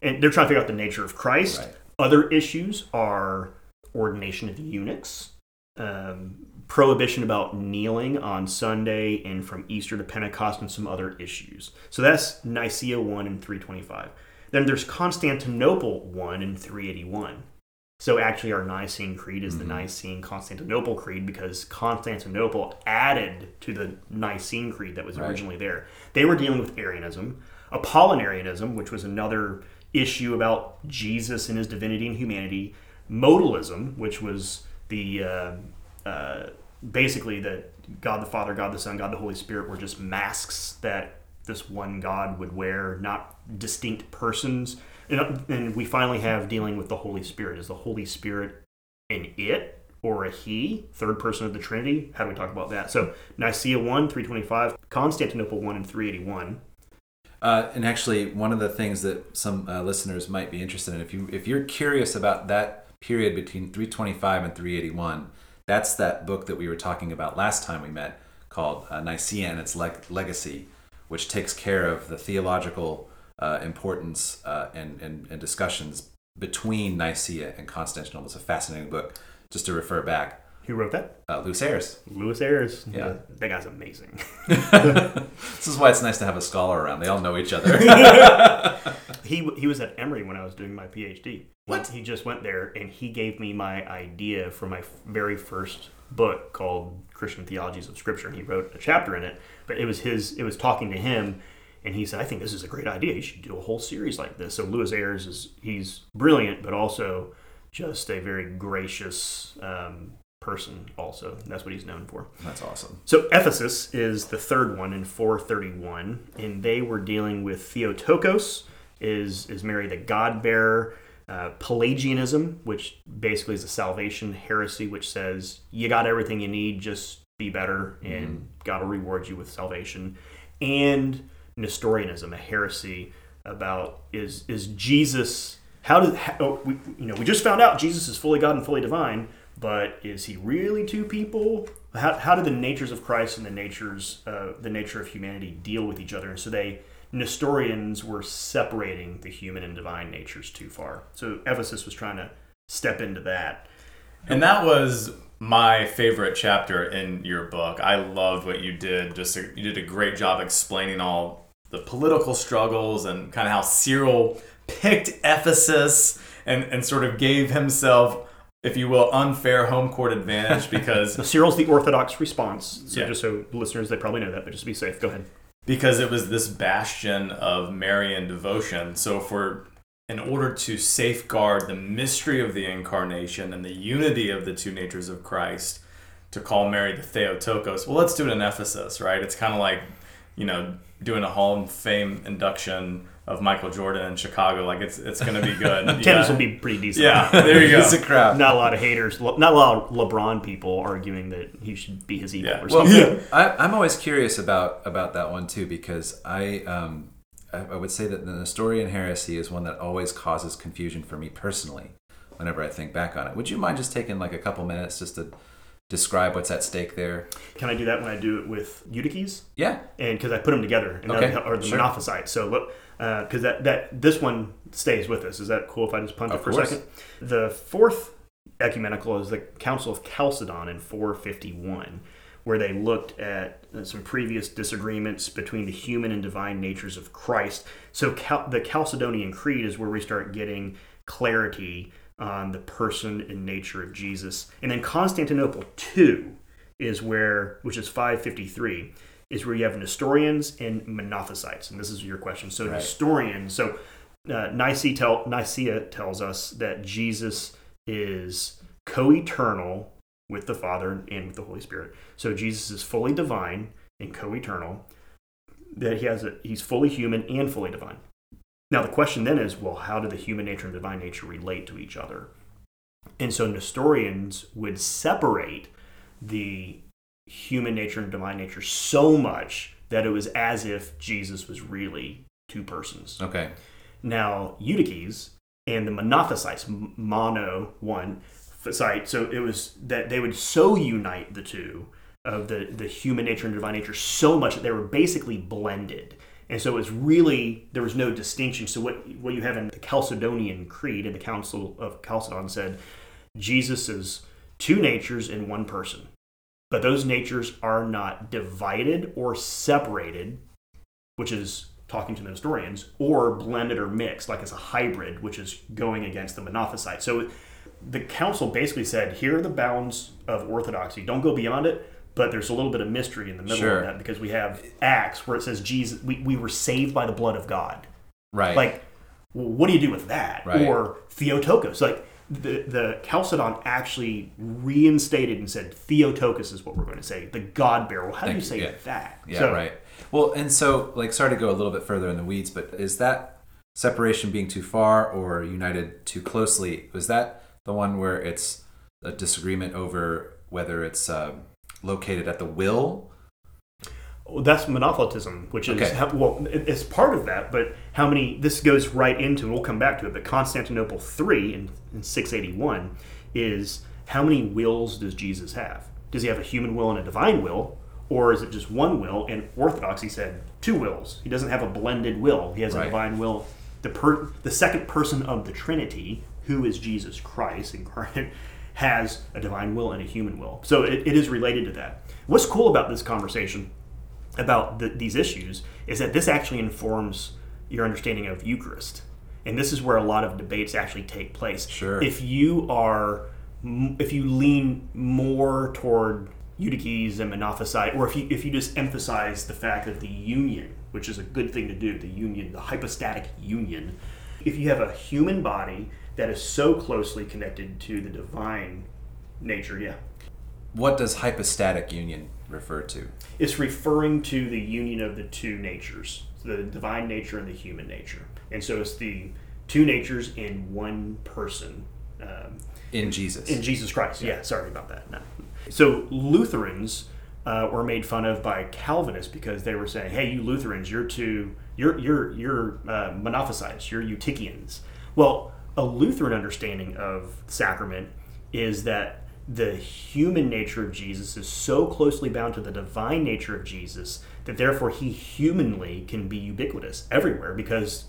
[0.00, 1.58] And they're trying to figure out the nature of Christ.
[1.58, 1.74] Right.
[1.98, 3.54] Other issues are
[3.94, 5.30] ordination of eunuchs,
[5.76, 11.72] um, prohibition about kneeling on Sunday and from Easter to Pentecost, and some other issues.
[11.90, 14.10] So that's Nicaea 1 and 325.
[14.50, 17.42] Then there's Constantinople 1 and 381.
[18.00, 23.96] So actually, our Nicene Creed is the Nicene Constantinople Creed because Constantinople added to the
[24.08, 25.86] Nicene Creed that was originally there.
[26.12, 32.06] They were dealing with Arianism, Apollinarianism, which was another issue about Jesus and his divinity
[32.06, 32.72] and humanity,
[33.10, 35.52] modalism, which was the uh,
[36.90, 40.76] basically that God the Father, God the Son, God the Holy Spirit were just masks
[40.82, 44.76] that this one God would wear, not distinct persons.
[45.08, 47.58] And, and we finally have dealing with the Holy Spirit.
[47.58, 48.62] Is the Holy Spirit
[49.10, 52.12] an it or a he, third person of the Trinity?
[52.14, 52.90] How do we talk about that?
[52.90, 56.60] So Nicaea 1, 325, Constantinople 1 and 381.
[57.40, 61.00] Uh, and actually, one of the things that some uh, listeners might be interested in,
[61.00, 65.30] if you if you're curious about that period between 325 and 381,
[65.68, 69.48] that's that book that we were talking about last time we met, called uh, Nicaea
[69.50, 70.66] and its leg- legacy,
[71.08, 77.54] which takes care of the theological uh, importance uh, and, and and discussions between Nicaea
[77.58, 78.26] and Constantinople.
[78.26, 79.14] It's a fascinating book.
[79.50, 81.22] Just to refer back, Who wrote that?
[81.30, 81.98] uh, Lewis Ayres.
[82.10, 82.84] Lewis Ayres.
[82.92, 83.14] Yeah.
[83.38, 84.20] that guy's amazing.
[85.56, 87.00] This is why it's nice to have a scholar around.
[87.00, 87.78] They all know each other.
[89.24, 91.46] He he was at Emory when I was doing my PhD.
[91.66, 91.86] What?
[91.88, 96.54] He, just went there and he gave me my idea for my very first book
[96.54, 98.28] called Christian Theologies of Scripture.
[98.28, 100.32] And he wrote a chapter in it, but it was his.
[100.38, 101.42] It was talking to him,
[101.84, 103.12] and he said, "I think this is a great idea.
[103.14, 106.72] You should do a whole series like this." So Lewis Ayres is he's brilliant, but
[106.72, 107.34] also
[107.70, 110.86] just a very gracious um, person.
[110.96, 112.26] Also, that's what he's known for.
[112.42, 113.00] That's awesome.
[113.04, 118.64] So Ephesus is the third one in 431, and they were dealing with Theotokos,
[119.00, 120.96] is is Mary the God bearer,
[121.28, 126.80] uh, Pelagianism, which basically is a salvation heresy, which says you got everything you need,
[126.80, 130.16] just be better, and God will reward you with salvation,
[130.60, 133.12] and Nestorianism, a heresy
[133.44, 137.78] about is is Jesus how did how, oh, we, you know we just found out
[137.78, 141.68] Jesus is fully God and fully divine, but is he really two people?
[141.94, 145.50] How, how do the natures of Christ and the natures uh, the nature of humanity
[145.50, 146.30] deal with each other?
[146.30, 146.80] And so they
[147.12, 151.04] Nestorians were separating the human and divine natures too far.
[151.12, 152.30] So Ephesus was trying to
[152.68, 153.66] step into that.
[154.28, 157.80] And that was my favorite chapter in your book.
[157.80, 159.14] I loved what you did.
[159.14, 163.60] Just you did a great job explaining all the political struggles and kind of how
[163.62, 168.27] Cyril picked Ephesus and, and sort of gave himself,
[168.62, 172.82] if you will, unfair home court advantage because So Cyril's the Orthodox response.
[172.86, 173.06] So Yeah.
[173.06, 175.00] just so listeners, they probably know that, but just be safe.
[175.00, 175.24] Go ahead.
[175.66, 178.94] because it was this bastion of Marian devotion.
[178.96, 179.66] So for
[180.08, 184.72] in order to safeguard the mystery of the incarnation and the unity of the two
[184.72, 185.80] natures of Christ,
[186.30, 189.22] to call Mary the Theotokos, well, let's do it in Ephesus, right?
[189.22, 189.80] It's kind of like,
[190.36, 194.64] you know, doing a Hall of Fame induction of Michael Jordan in Chicago.
[194.64, 195.84] Like it's it's going to be good.
[195.88, 196.30] Attendance yeah.
[196.30, 197.04] will be pretty decent.
[197.04, 197.80] Yeah, there you go.
[197.80, 198.38] It's a crowd.
[198.38, 199.20] Not a lot of haters.
[199.20, 202.64] Not a lot of LeBron people arguing that he should be his equal Yeah.
[202.64, 203.20] or Well, something.
[203.32, 207.10] I, I'm always curious about about that one too because I um
[207.52, 211.16] I, I would say that the Nestorian heresy is one that always causes confusion for
[211.18, 211.90] me personally.
[212.36, 215.00] Whenever I think back on it, would you mind just taking like a couple minutes
[215.00, 215.32] just to
[215.88, 217.28] describe what's at stake there?
[217.56, 219.42] Can I do that when I do it with Eutyches?
[219.56, 221.78] Yeah, and because I put them together, and Okay, that, or the sure.
[221.78, 222.28] Monophysites.
[222.28, 225.40] So look, because that that this one stays with us.
[225.40, 226.72] Is that cool if I just punt Of it for course.
[226.72, 226.88] a second?
[227.28, 228.14] The fourth
[228.60, 232.00] ecumenical is the Council of Chalcedon in 451,
[232.44, 237.12] where they looked at uh, some previous disagreements between the human and divine natures of
[237.12, 237.66] Christ.
[237.92, 243.46] So Cal- the Chalcedonian Creed is where we start getting clarity on the person and
[243.46, 246.34] nature of Jesus, and then Constantinople two
[246.80, 248.92] is where, which is 553,
[249.30, 251.70] is where you have Nestorians and Monophysites.
[251.70, 252.50] And this is your question.
[252.50, 252.74] So, Right.
[252.74, 253.78] Nestorians, so
[254.28, 259.92] uh, Nicaea, tell, Nicaea tells us that Jesus is co eternal
[260.30, 261.94] with the Father and with the Holy Spirit.
[262.16, 264.86] So, Jesus is fully divine and co eternal,
[265.76, 267.98] that he has a, he's fully human and fully divine.
[268.70, 271.66] Now, the question then is well, how do the human nature and divine nature relate
[271.68, 272.28] to each other?
[273.20, 275.68] And so, Nestorians would separate
[276.20, 276.80] the
[277.28, 282.24] human nature and divine nature so much that it was as if Jesus was really
[282.48, 283.18] two persons.
[283.20, 283.50] okay,
[284.02, 285.30] Now, Eutyches
[285.66, 288.20] and the Monophysites—mono one
[288.70, 291.86] site, so it was that they would so unite the two
[292.24, 296.14] of the, the human nature and divine nature so much that they were basically blended.
[296.50, 298.66] And so it was really, there was no distinction.
[298.66, 302.78] So what, what you have in the Chalcedonian Creed and the Council of Chalcedon said,
[303.36, 304.22] Jesus is
[304.58, 306.08] two natures in one person.
[306.70, 310.38] But those natures are not divided or separated,
[311.16, 315.38] which is talking to the Nestorians, or blended or mixed, like it's a hybrid, which
[315.38, 317.00] is going against the Monophysite.
[317.00, 317.30] So
[317.90, 321.02] the council basically said, here are the bounds of orthodoxy.
[321.02, 321.90] Don't go beyond it.
[322.14, 323.78] But there's a little bit of mystery in the middle Sure.
[323.78, 327.06] of that because we have Acts where it says Jesus, we, we were saved by
[327.06, 327.86] the blood of God.
[328.32, 328.56] Right.
[328.56, 328.84] Like,
[329.34, 330.44] well, what do you do with that?
[330.44, 330.62] Right.
[330.62, 331.80] Or Theotokos.
[331.80, 337.26] Like, the, the Chalcedon actually reinstated and said Theotokos is what we're going to say,
[337.26, 338.06] the God bearer.
[338.10, 338.60] Well, how do you say.
[338.60, 338.72] Yeah.
[338.84, 339.22] that?
[339.26, 339.72] Yeah, So- right.
[340.12, 342.72] Well, and so, like, sorry to go a little bit further in the weeds, but
[342.74, 343.40] is that
[343.74, 346.88] separation being too far or united too closely?
[346.92, 348.64] Was that the one where it's
[349.02, 351.42] a disagreement over whether it's um,
[351.82, 353.10] located at the will?
[354.40, 355.94] That's monothelitism, which is Okay.
[355.94, 357.50] how, well, it's part of that.
[357.50, 358.38] But how many?
[358.38, 360.12] This goes right into, and we'll come back to it.
[360.12, 362.96] But Constantinople three in, in six eighty one
[363.34, 365.86] is how many wills does Jesus have?
[366.10, 369.00] Does he have a human will and a divine will, or is it just one
[369.00, 369.26] will?
[369.28, 371.20] And Orthodoxy said two wills.
[371.24, 372.52] He doesn't have a blended will.
[372.54, 373.46] He has a divine will.
[373.82, 378.32] The per, the second person of the Trinity, who is Jesus Christ incarnate,
[378.74, 380.60] has a divine will and a human will.
[380.64, 382.02] So it, it is related to that.
[382.26, 383.70] What's cool about this conversation?
[384.38, 387.32] About the, these issues is that this actually informs
[387.68, 389.02] your understanding of Eucharist.
[389.44, 391.68] And this is where a lot of debates actually take place.
[391.68, 392.02] Sure.
[392.02, 393.26] If you are,
[393.98, 399.46] if you lean more toward Eutyches and Monophysite, or if you if you just emphasize
[399.46, 402.60] the fact of the union, which is a good thing to do, the union, the
[402.60, 403.96] hypostatic union.
[404.44, 408.84] If you have a human body that is so closely connected to the divine
[409.40, 409.94] nature, yeah,
[410.74, 413.08] What does hypostatic union refer to?
[413.38, 417.86] It's referring to the union of the two natures, the divine nature and the human
[417.86, 418.26] nature.
[418.50, 419.30] And so it's the
[419.66, 421.84] two natures in one person.
[422.20, 422.58] Um,
[422.92, 423.48] In Jesus.
[423.48, 424.22] in Jesus Christ.
[424.22, 425.10] Yeah, sorry about that.
[425.10, 425.20] No.
[425.70, 427.08] So Lutherans
[427.46, 431.04] uh, were made fun of by Calvinists because they were saying, "Hey, you Lutherans, you're
[431.04, 434.80] too, you're you're you're uh, Monophysites, you're Eutychians."
[435.14, 438.08] Well, a Lutheran understanding of sacrament
[438.52, 439.17] is that
[439.48, 444.22] the human nature of Jesus is so closely bound to the divine nature of Jesus
[444.44, 448.04] that therefore he humanly can be ubiquitous everywhere because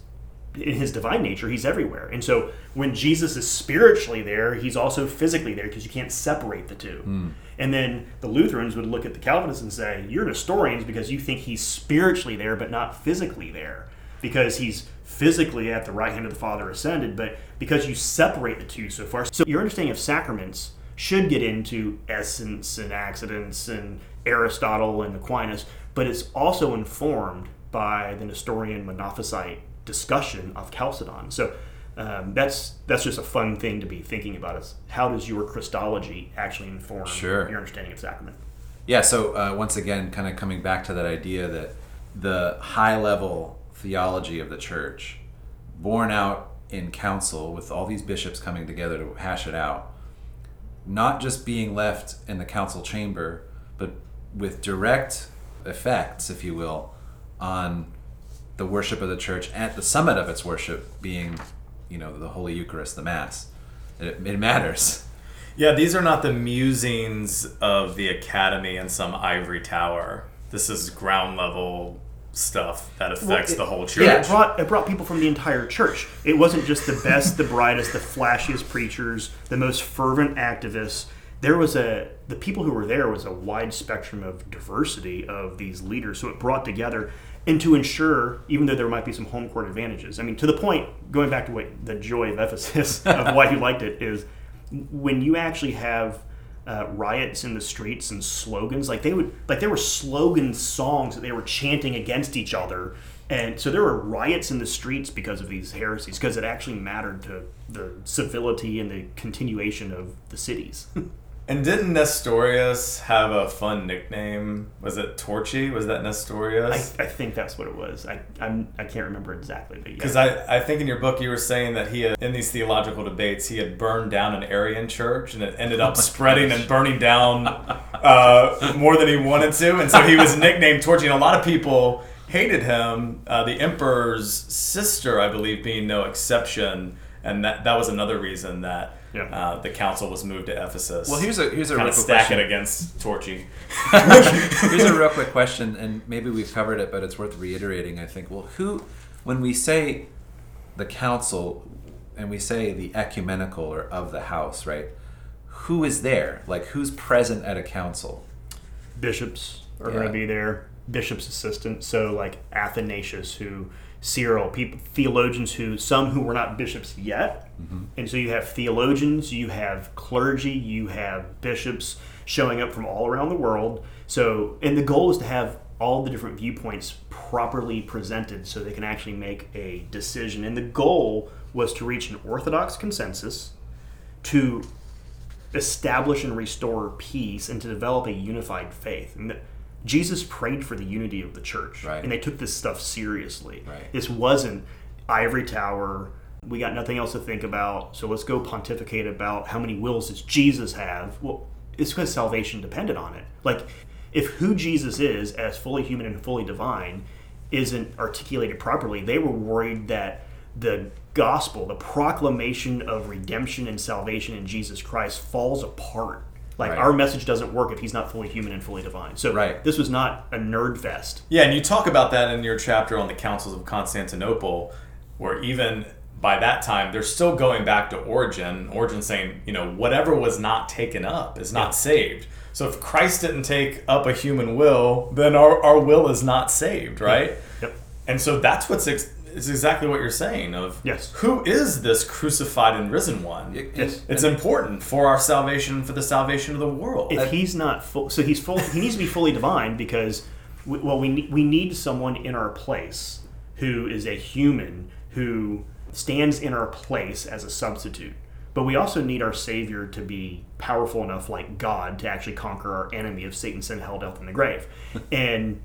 [0.55, 2.07] in his divine nature, he's everywhere.
[2.07, 6.67] And so when Jesus is spiritually there, he's also physically there because you can't separate
[6.67, 7.01] the two.
[7.03, 7.29] Hmm.
[7.57, 11.19] And then the Lutherans would look at the Calvinists and say, You're Nestorians because you
[11.19, 13.87] think he's spiritually there but not physically there.
[14.21, 18.59] Because he's physically at the right hand of the Father ascended, but because you separate
[18.59, 19.25] the two so far.
[19.25, 25.65] So your understanding of sacraments should get into essence and accidents and Aristotle and Aquinas,
[25.95, 31.31] but it's also informed by the Nestorian Monophysite discussion of Chalcedon.
[31.31, 31.53] So
[31.95, 35.45] um, that's that's just a fun thing to be thinking about is how does your
[35.45, 37.47] Christology actually inform Sure.
[37.47, 38.35] your understanding of sacrament?
[38.85, 41.75] Yeah, so uh, once again, kind of coming back to that idea that
[42.13, 45.19] the high level theology of the church,
[45.79, 49.88] borne out in council with all these bishops coming together to hash it out,
[50.89, 53.43] not just being left in the council chamber,
[53.77, 53.91] but
[54.35, 55.27] with direct
[55.63, 56.95] effects, if you will,
[57.39, 57.91] on
[58.57, 61.39] the worship of the church at the summit of its worship being,
[61.89, 63.51] you know, the Holy Eucharist, the Mass.
[63.99, 65.05] It, it matters.
[65.55, 70.25] Yeah, these are not the musings of the academy in some ivory tower.
[70.49, 71.99] This is ground level
[72.39, 74.05] stuff that affects it- the whole church.
[74.05, 76.07] Yeah, it brought it brought people from the entire church.
[76.23, 81.05] It wasn't just the best, the brightest, the flashiest preachers, the most fervent activists.
[81.41, 85.57] There was a the people who were there was a wide spectrum of diversity of
[85.57, 86.19] these leaders.
[86.19, 87.11] So it brought together
[87.47, 90.19] and to ensure, even though there might be some home court advantages.
[90.19, 93.49] I mean, to the point, going back to what the joy of Ephesus of why
[93.51, 94.25] you liked it is
[94.91, 96.19] when you actually have
[96.69, 98.87] uh, riots in the streets and slogans.
[98.87, 102.95] Like they would like there were slogan songs that they were chanting against each other.
[103.27, 106.77] And so there were riots in the streets because of these heresies because it actually
[106.77, 110.87] mattered to the civility and the continuation of the cities
[111.49, 114.69] And didn't Nestorius have a fun nickname?
[114.81, 115.71] Was it Torchy?
[115.71, 116.93] Was that Nestorius?
[116.99, 120.45] I think that's what it was I I'm, I can't remember exactly but Because yeah.
[120.47, 123.03] I, I think in your book you were saying that he had, in these theological
[123.03, 126.99] debates, he had burned down an Arian church and it ended up spreading and burning
[126.99, 129.79] down uh, more than he wanted to.
[129.79, 131.07] And so he was nicknamed Torchy.
[131.07, 136.03] And a lot of people hated him, uh, the emperor's sister, I believe, being no
[136.03, 136.97] exception.
[137.23, 139.23] And that, that was another reason that Yeah.
[139.23, 141.09] uh, the council was moved to Ephesus.
[141.09, 142.39] Well, here's a here's a kind real of quick stack question.
[142.39, 143.45] it against Torchy.
[143.91, 147.99] Here's a real quick question, and maybe we've covered it, but it's worth reiterating.
[147.99, 148.29] I think.
[148.29, 148.83] Well, who,
[149.23, 150.07] when we say
[150.77, 151.67] the council,
[152.17, 154.87] and we say the ecumenical or of the house, right?
[155.63, 156.41] Who is there?
[156.47, 158.25] Like, who's present at a council?
[158.99, 159.93] bishops are Yeah.
[159.93, 163.69] going to be there bishop's assistants so like athanasius who
[164.01, 167.85] Cyril, people theologians who some who were not bishops yet, mm-hmm.
[167.97, 173.07] and so you have theologians, you have clergy, you have bishops showing up from all
[173.07, 173.83] around the world.
[174.07, 178.71] So, and the goal is to have all the different viewpoints properly presented so they
[178.71, 180.43] can actually make a decision.
[180.43, 183.53] And the goal was to reach an orthodox consensus,
[184.23, 184.63] to
[185.53, 189.15] establish and restore peace, and to develop a unified faith.
[189.15, 189.35] And
[189.85, 192.03] Jesus prayed for the unity of the church, Right.
[192.03, 193.63] and they took this stuff seriously.
[193.67, 193.91] Right.
[193.93, 194.65] This wasn't
[195.07, 196.09] ivory tower.
[196.47, 200.09] We got nothing else to think about, so let's go pontificate about how many wills
[200.09, 201.17] does Jesus have.
[201.21, 203.25] Well, it's because salvation depended on it.
[203.43, 203.65] Like,
[204.11, 207.03] if who Jesus is as fully human and fully divine
[207.51, 210.25] isn't articulated properly, they were worried that
[210.57, 216.23] the gospel, the proclamation of redemption and salvation in Jesus Christ, falls apart.
[216.59, 216.77] Like Right.
[216.79, 219.15] our message doesn't work if he's not fully human and fully divine.
[219.15, 219.63] So Right.
[219.63, 221.21] this was not a nerd fest.
[221.29, 224.71] Yeah, and you talk about that in your chapter on the councils of Constantinople,
[225.17, 225.85] where even
[226.21, 228.69] by that time they're still going back to Origen.
[228.73, 231.71] Origen saying, you know, whatever was not taken up is not Yeah.
[231.71, 232.27] saved.
[232.51, 236.51] So if Christ didn't take up a human will, then our, our will is not
[236.51, 237.33] saved, right?
[237.61, 237.73] Yep.
[238.07, 241.11] And so that's what's ex- is exactly what you're saying of Yes.
[241.17, 243.53] who is this crucified and risen one?
[243.75, 244.01] Yes.
[244.09, 247.11] It's important for our salvation for the salvation of the world.
[247.13, 248.57] if he's not full, so he's full.
[248.59, 250.25] He needs to be fully divine because,
[250.65, 253.21] we, well, we we need someone in our place
[253.55, 258.13] who is a human who stands in our place as a substitute.
[258.53, 262.73] But we also need our Savior to be powerful enough, like God, to actually conquer
[262.73, 264.67] our enemy of Satan, sin, hell, death, and the grave.
[265.11, 265.61] and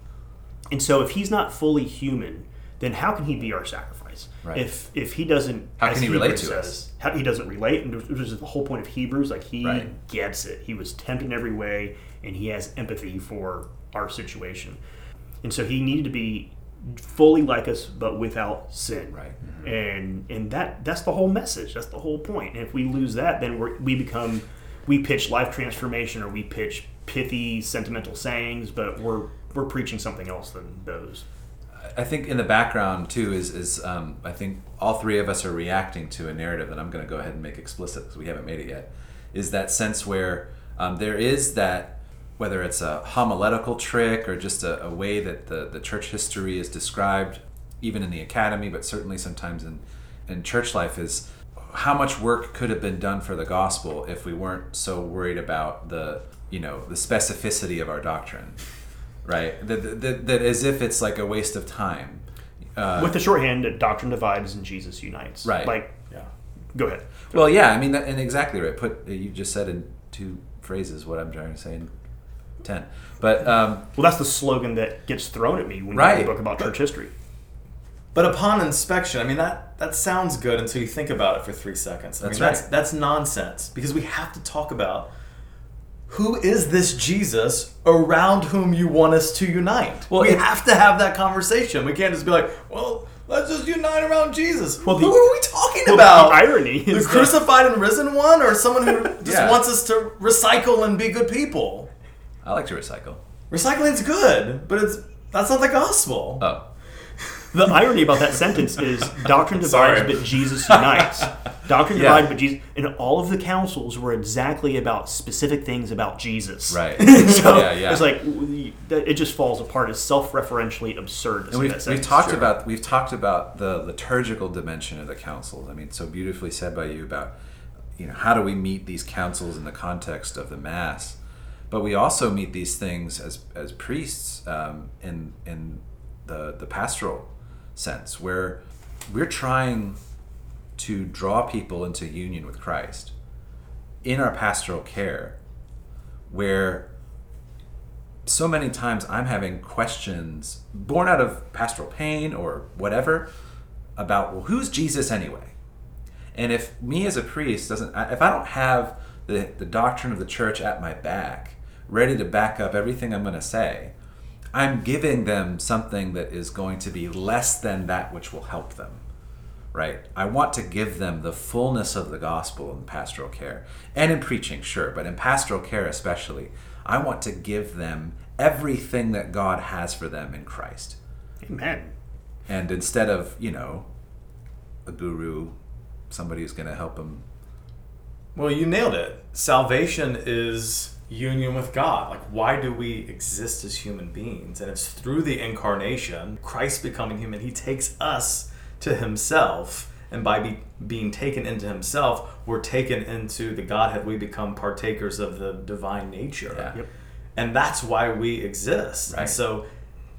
[0.71, 2.47] and so, if he's not fully human,
[2.85, 4.29] then how can he be our sacrifice?
[4.43, 4.59] Right.
[4.59, 6.93] If if he doesn't, How can he relate Hebrews to us?
[6.99, 9.31] how, he doesn't relate, and which is the whole point of Hebrews.
[9.31, 10.09] Like he Right.
[10.09, 10.63] gets it.
[10.65, 14.77] He was tempted in every way, and he has empathy for our situation.
[15.43, 16.53] And so he needed to be
[16.97, 19.13] fully like us, but without sin.
[19.13, 19.33] Right.
[19.33, 19.69] Mm-hmm.
[19.69, 21.75] And and that that's the whole message.
[21.75, 22.55] That's the whole point.
[22.57, 24.43] And if we lose that, then we're, we become
[24.87, 30.29] we pitch life transformation, or we pitch pithy, sentimental sayings, but we're we're preaching something
[30.29, 31.25] else than those.
[31.97, 35.45] I think in the background too is is um, I think all three of us
[35.45, 38.17] are reacting to a narrative that I'm going to go ahead and make explicit because
[38.17, 38.93] we haven't made it yet.
[39.33, 42.01] Is that sense where um, there is that
[42.37, 46.59] whether it's a homiletical trick or just a, a way that the, the church history
[46.59, 47.39] is described,
[47.81, 49.81] even in the academy, but certainly sometimes in
[50.29, 51.31] in church life is
[51.73, 55.39] how much work could have been done for the gospel if we weren't so worried
[55.39, 58.55] about the you know the specificity of our doctrine
[59.27, 62.21] right that, that, that as if it's like a waste of time
[62.77, 65.47] uh, With the shorthand, that doctrine divides and Jesus unites.
[65.47, 65.65] Right.
[65.65, 66.25] Like, yeah.
[66.77, 67.03] go ahead.
[67.33, 71.07] well yeah i mean that, and exactly right put you just said in two phrases
[71.07, 71.89] what i'm trying to say in
[72.65, 72.85] 10
[73.21, 76.17] but um, Well, that's the slogan that gets thrown at me when you Right.
[76.17, 77.09] read a book about church history.
[78.13, 81.53] But upon inspection, I mean that that sounds good until you think about it for
[81.53, 82.23] three seconds.
[82.23, 82.71] I That's mean, that's right.
[82.71, 85.11] that's nonsense because we have to talk about
[86.15, 90.07] who is this Jesus around whom you want us to unite.
[90.11, 91.85] Well, we it- have to have that conversation.
[91.85, 94.85] We can't just be like, well, let's just unite around Jesus.
[94.85, 96.29] Well, the- who are we talking Well, about?
[96.31, 99.51] the irony the is that- crucified and risen one, or someone who just Yeah.
[99.51, 101.89] wants us to recycle and be good people.
[102.47, 103.15] i like to recycle
[103.51, 104.97] Recycling's good, but it's
[105.33, 106.39] that's not the gospel.
[106.43, 106.63] oh
[107.55, 110.13] The irony about that sentence is doctrine divides, Sorry.
[110.13, 111.23] but Jesus unites.
[111.69, 112.09] Doctrine Yeah.
[112.09, 112.61] divides, but Jesus.
[112.77, 116.73] And all of the councils were exactly about specific things about Jesus.
[116.75, 116.99] right
[117.31, 119.89] so yeah yeah it's like we- that- it just falls apart.
[119.89, 121.43] It's self-referentially absurd.
[121.43, 122.07] To And say we've, that we've sentence.
[122.07, 122.39] talked Sure.
[122.39, 125.69] about we've talked about the liturgical dimension of the councils.
[125.71, 127.35] I mean, so beautifully said by you about
[127.97, 131.19] you know how do we meet these councils in the context of the mass,
[131.71, 135.81] but we also meet these things as as priests um, in in
[136.27, 137.29] the the pastoral
[137.75, 138.63] sense where
[139.13, 139.97] we're trying
[140.77, 143.13] to draw people into union with Christ
[144.03, 145.39] in our pastoral care,
[146.31, 146.91] where
[148.27, 153.31] so many times I'm having questions born out of pastoral pain or whatever
[153.97, 155.53] about well who's Jesus anyway?
[156.35, 160.19] And if me as a priest doesn't if I don't have the, the doctrine of
[160.19, 161.57] the church at my back,
[161.89, 163.93] ready to back up everything I'm going to say,
[164.55, 168.75] I'm giving them something that is going to be less than that which will help
[168.75, 168.93] them.
[169.73, 170.07] Right?
[170.15, 174.21] I want to give them the fullness of the gospel in pastoral care and in
[174.21, 176.53] preaching, sure, but in pastoral care especially.
[176.87, 180.99] I want to give them everything that God has for them in Christ.
[181.43, 181.91] Amen.
[182.49, 183.87] And instead of, you know,
[184.87, 185.51] a guru,
[186.11, 187.25] somebody who's going to help them.
[188.37, 189.25] Well, you nailed it.
[189.33, 192.11] Salvation is union with God.
[192.11, 194.61] Like, why do we exist as human beings?
[194.61, 199.91] And it's through the incarnation, Christ becoming human, he takes us to himself.
[200.11, 204.07] And by be, being taken into himself, we're taken into the Godhead.
[204.07, 206.55] We become partakers of the divine nature.
[206.57, 206.77] Yeah.
[206.77, 206.89] Yep.
[207.37, 209.13] And that's why we exist.
[209.13, 209.23] Right.
[209.23, 209.67] And so,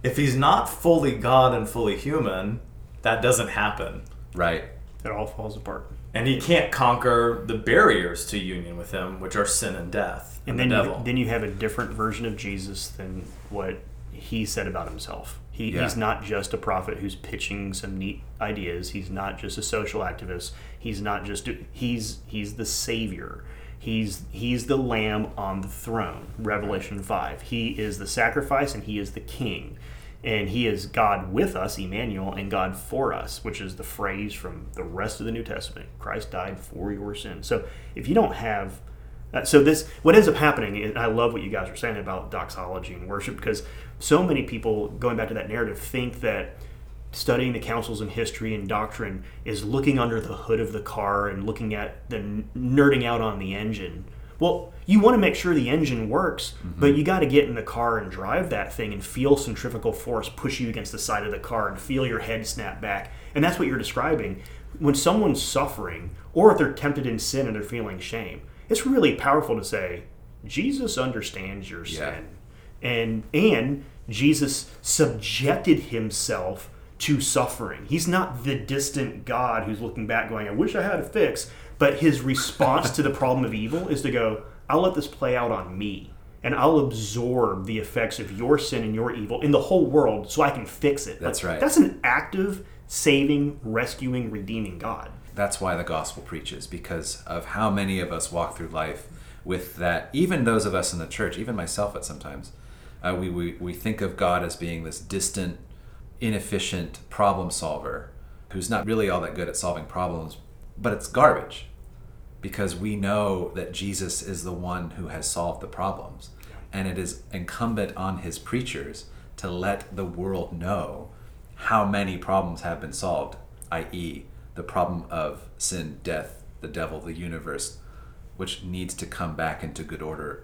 [0.03, 2.59] if he's not fully God and fully human,
[3.03, 4.01] that doesn't happen.
[4.33, 4.65] Right.
[5.03, 5.89] It all falls apart.
[6.15, 10.39] And he can't conquer the barriers to union with him, which are sin and death
[10.47, 11.03] and, And then the you, devil.
[11.03, 13.79] then you have a different version of Jesus than what
[14.13, 15.39] he said about himself.
[15.51, 15.83] He, Yeah.
[15.83, 18.91] He's not just a prophet who's pitching some neat ideas.
[18.91, 20.51] He's not just a social activist.
[20.79, 23.43] He's not just he's he's the savior.
[23.77, 26.27] He's he's the lamb on the throne.
[26.39, 27.41] Revelation five.
[27.43, 29.77] He is the sacrifice and he is the king.
[30.25, 34.33] And he is God with us, Emmanuel, and God for us, which is the phrase
[34.33, 35.87] from the rest of the New Testament.
[35.99, 37.45] Christ died for your sins.
[37.45, 38.81] So if you don't have
[39.33, 41.97] uh, so this, what ends up happening, and I love what you guys are saying
[41.97, 43.63] about doxology and worship, because
[43.99, 46.57] so many people, going back to that narrative, think that
[47.11, 51.27] studying the councils and history and doctrine is looking under the hood of the car
[51.27, 52.17] and looking at the
[52.55, 54.05] nerding out on the engine.
[54.39, 56.97] Well, you want to make sure the engine works, but mm-hmm.
[56.97, 60.29] you got to get in the car and drive that thing and feel centrifugal force
[60.29, 63.11] push you against the side of the car and feel your head snap back.
[63.33, 64.41] And that's what you're describing.
[64.79, 69.15] When someone's suffering, or if they're tempted in sin and they're feeling shame, it's really
[69.15, 70.03] powerful to say,
[70.43, 72.15] Jesus understands your Yeah.
[72.15, 72.25] sin.
[72.81, 76.69] And and Jesus subjected himself
[76.99, 77.85] to suffering.
[77.89, 81.51] He's not the distant God who's looking back going, I wish I had a fix.
[81.77, 85.35] But his response to the problem of evil is to go, I'll let this play
[85.35, 86.11] out on me.
[86.43, 90.31] And I'll absorb the effects of your sin and your evil in the whole world
[90.31, 91.19] so I can fix it.
[91.19, 91.59] That's right.
[91.59, 95.11] That's an active, saving, rescuing, redeeming God.
[95.33, 99.07] That's why the gospel preaches, because of how many of us walk through life
[99.43, 100.09] with that.
[100.13, 102.51] Even those of us in the church, even myself at sometimes,
[103.03, 105.57] uh, we, we, we think of God as being this distant,
[106.21, 108.11] inefficient problem solver
[108.51, 110.37] who's not really all that good at solving problems,
[110.77, 111.67] but it's garbage
[112.41, 116.29] because we know that Jesus is the one who has solved the problems.
[116.71, 119.05] And it is incumbent on his preachers
[119.37, 121.09] to let the world know
[121.55, 123.37] how many problems have been solved,
[123.71, 127.77] i.e., the problem of sin, death, the devil, the universe,
[128.37, 130.43] which needs to come back into good order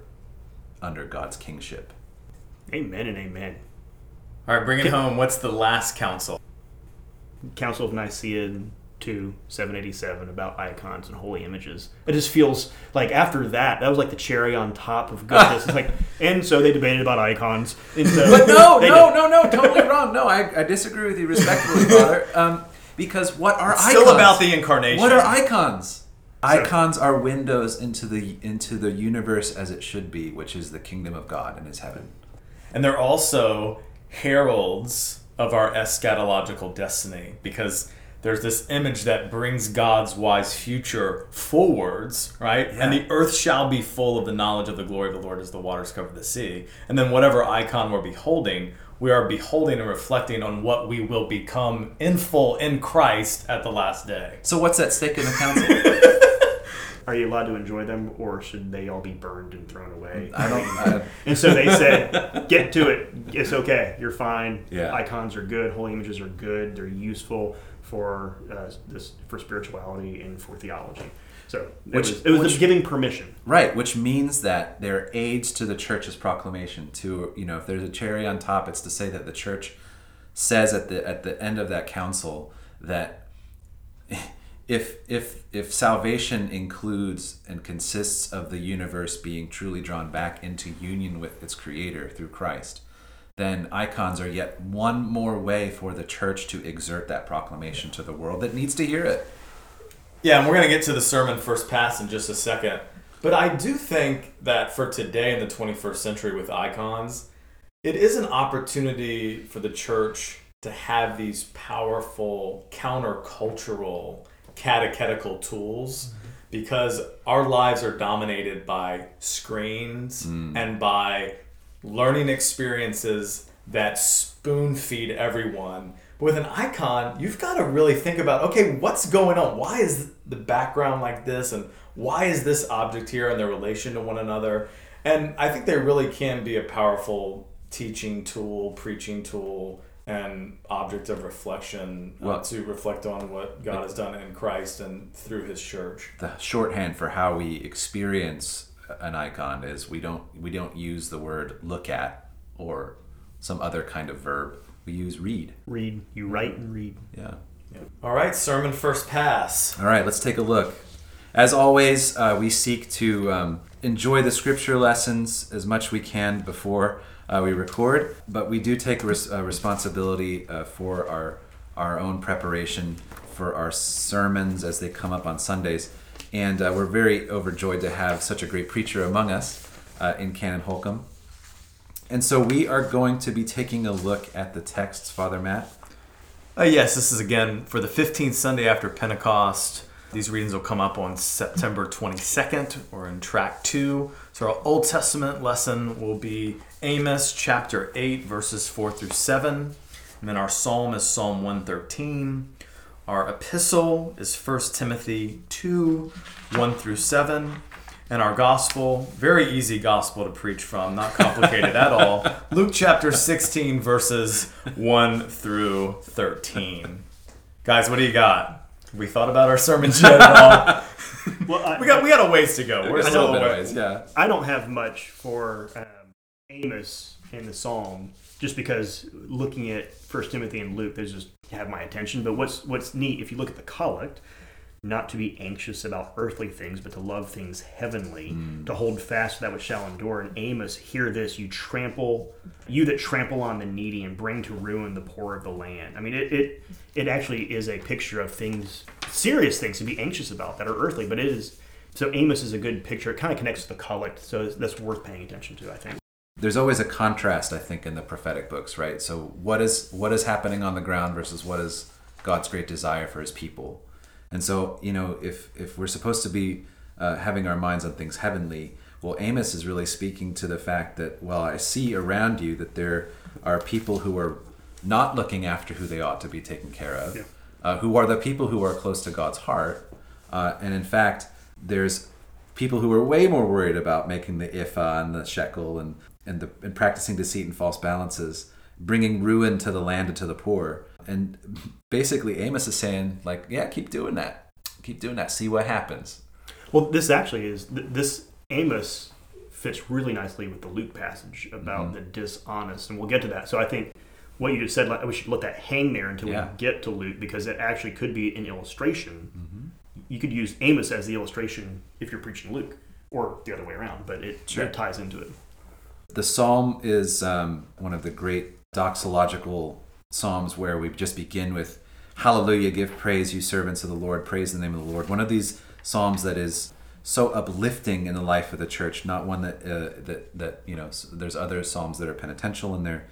[0.81, 1.93] under God's kingship.
[2.73, 3.57] Amen and amen.
[4.47, 5.17] All right, bring it home.
[5.17, 6.39] What's the last council?
[7.55, 8.61] Council of Nicaea
[9.01, 11.89] 2, 787 about icons and holy images.
[12.07, 15.65] It just feels like after that, that was like the cherry on top of goodness.
[15.65, 15.89] it's like,
[16.19, 17.75] and so they debated about icons.
[17.97, 20.13] And so But no, they no, did- no, no, totally wrong.
[20.13, 22.27] No, I, I disagree with you respectfully, Father.
[22.35, 22.63] Um,
[22.95, 23.89] because what are icons?
[23.89, 25.01] Still about the incarnation.
[25.01, 26.05] What are icons?
[26.43, 30.79] Icons are windows into the into the universe as it should be, which is the
[30.79, 32.09] kingdom of God and His heaven.
[32.73, 37.91] And they're also heralds of our eschatological destiny because
[38.21, 42.67] there's this image that brings God's wise future forwards, right?
[42.67, 45.39] And the earth shall be full of the knowledge of the glory of the Lord
[45.39, 46.67] as the waters cover the sea.
[46.87, 51.27] And then whatever icon we're beholding, we are beholding and reflecting on what we will
[51.27, 54.37] become in full in Christ at the last day.
[54.43, 56.11] So what's at stake in the council?
[57.07, 60.31] Are you allowed to enjoy them, or should they all be burned and thrown away?
[60.35, 60.61] I don't.
[60.77, 63.09] I, And so they said, get to it.
[63.33, 63.97] It's okay.
[63.99, 64.65] You're fine.
[64.69, 64.93] Yeah.
[64.93, 65.73] Icons are good.
[65.73, 66.75] Holy images are good.
[66.75, 67.55] They're useful
[67.91, 71.11] for uh, this for spirituality and for theology.
[71.49, 73.35] So it Which- was, it was which- just giving permission.
[73.45, 76.89] right, which means that they're aids to the church's proclamation.
[77.01, 79.73] To you know, if there's a cherry on top, it's to say that the church
[80.33, 83.27] says at the at the end of that council that
[84.69, 90.69] if if if salvation includes and consists of the universe being truly drawn back into
[90.79, 92.79] union with its creator through Christ,
[93.41, 98.03] then icons are yet one more way for the church to exert that proclamation to
[98.03, 99.27] the world that needs to hear it.
[100.21, 102.79] Yeah, and we're going to get to the sermon first pass in just a second.
[103.21, 107.29] But I do think that for today in the 21st century with icons,
[107.83, 114.25] it is an opportunity for the church to have these powerful countercultural
[114.55, 116.13] catechetical tools
[116.51, 120.55] because our lives are dominated by screens mm.
[120.55, 121.35] and by
[121.83, 125.93] learning experiences that spoon feed everyone.
[126.19, 129.57] But with an icon, you've got to really think about okay, what's going on?
[129.57, 131.51] Why is the background like this?
[131.51, 131.65] And
[131.95, 134.69] why is this object here and their relation to one another?
[135.03, 141.09] And I think they really can be a powerful teaching tool, preaching tool, and object
[141.09, 145.43] of reflection uh, Well- to reflect on what God has done in Christ and through
[145.45, 146.11] His church.
[146.19, 151.17] the shorthand for how we experience an icon is we don't we don't use the
[151.17, 152.97] word look at or
[153.39, 154.57] some other kind of verb.
[154.85, 155.53] We use read.
[155.67, 156.01] Read.
[156.13, 156.97] You write and read.
[157.15, 157.35] Yeah.
[157.73, 157.81] yeah.
[158.03, 159.79] All right, sermon first pass.
[159.79, 160.75] All right, let's take a look.
[161.33, 166.41] As always, uh, we seek to um, enjoy the scripture lessons as much we can
[166.41, 171.37] before uh, we record, but we do take res- uh, responsibility uh, for our
[171.77, 172.97] our own preparation
[173.31, 175.91] for our sermons as they come up on Sundays,
[176.33, 179.67] and uh, we're very overjoyed to have such a great preacher among us
[179.99, 181.05] uh, in Canon Holcomb.
[182.09, 185.71] And so we are going to be taking a look at the texts, Father Matt.
[186.57, 189.85] Uh, yes, this is again for the 15th Sunday after Pentecost.
[190.11, 194.11] These readings will come up on September 22nd or in track 2.
[194.33, 199.73] So our Old Testament lesson will be Amos chapter 8, verses 4 through 7.
[200.19, 202.49] And then our psalm is Psalm 113.
[203.11, 206.13] Our epistle is 1 Timothy 2,
[206.55, 207.61] 1 through 7.
[208.09, 212.25] And our gospel, very easy gospel to preach from, not complicated at all.
[212.51, 217.03] Luke chapter 16, verses 1 through 13.
[217.65, 218.69] Guys, what do you got?
[218.95, 220.83] We thought about our sermons yet at all?
[221.49, 222.89] Well, I, We got we got a ways to go.
[222.89, 224.03] We're A still a ways, yeah.
[224.15, 226.13] I don't have much for um,
[226.49, 231.69] Amos in the Psalm, just because looking at First Timothy and Luke, those just have
[231.69, 232.23] my attention.
[232.23, 234.19] But what's what's neat if you look at the collect,
[234.81, 238.65] not to be anxious about earthly things, but to love things heavenly, mm.
[238.65, 240.21] to hold fast to that which shall endure.
[240.21, 242.33] And Amos, hear this: you trample,
[242.67, 245.95] you that trample on the needy and bring to ruin the poor of the land.
[245.95, 246.63] I mean, it it,
[246.95, 250.75] it actually is a picture of things, serious things to be anxious about that are
[250.75, 251.59] earthly, but it is.
[251.93, 253.11] So Amos is a good picture.
[253.11, 255.71] It kind of connects to the collect, so that's worth paying attention to.
[255.71, 256.00] I think.
[256.37, 259.01] There's always a contrast i think in the prophetic books right?
[259.01, 261.91] So what is what is happening on the ground versus what is
[262.23, 263.81] god's great desire for his people?
[264.31, 266.65] And so you know if if we're supposed to be
[266.97, 270.97] uh, having our minds on things heavenly well amos is really speaking to the fact
[270.97, 273.09] that well i see around you that there
[273.43, 274.37] are people who are
[274.83, 277.23] not looking after who they ought to be taken care of Yeah.
[277.63, 279.91] uh, who are the people who are close to god's heart.
[280.31, 281.27] Uh, and in fact
[281.61, 282.07] there's
[282.55, 285.95] people who are way more worried about making the ephah and the shekel and
[286.25, 290.25] and, the, and practicing deceit and false balances, bringing ruin to the land and to
[290.25, 290.85] the poor.
[291.07, 291.37] And
[291.89, 294.49] basically, Amos is saying, like, yeah, keep doing that,
[294.83, 296.21] keep doing that, see what happens.
[296.71, 299.11] Well, this actually is this Amos
[299.49, 301.93] fits really nicely with the Luke passage about mm-hmm.
[301.95, 303.49] the dishonest, and we'll get to that.
[303.49, 303.93] So I think
[304.37, 306.49] what you just said, we should let that hang there until Yeah.
[306.49, 309.31] we get to Luke because it actually could be an illustration.
[309.37, 309.67] Mm-hmm.
[310.09, 312.77] You could use Amos as the illustration if you're preaching Luke,
[313.11, 314.65] or the other way around, but it, Sure.
[314.65, 315.29] it ties into it.
[316.13, 319.77] The psalm is um, one of the great doxological
[320.11, 321.79] psalms where we just begin with
[322.15, 325.09] Hallelujah, give praise, you servants of the Lord, praise the name of the Lord.
[325.09, 329.25] One of these psalms that is so uplifting in the life of the church, not
[329.25, 330.91] one that uh, that that you know.
[331.11, 333.07] There's other psalms that are penitential in their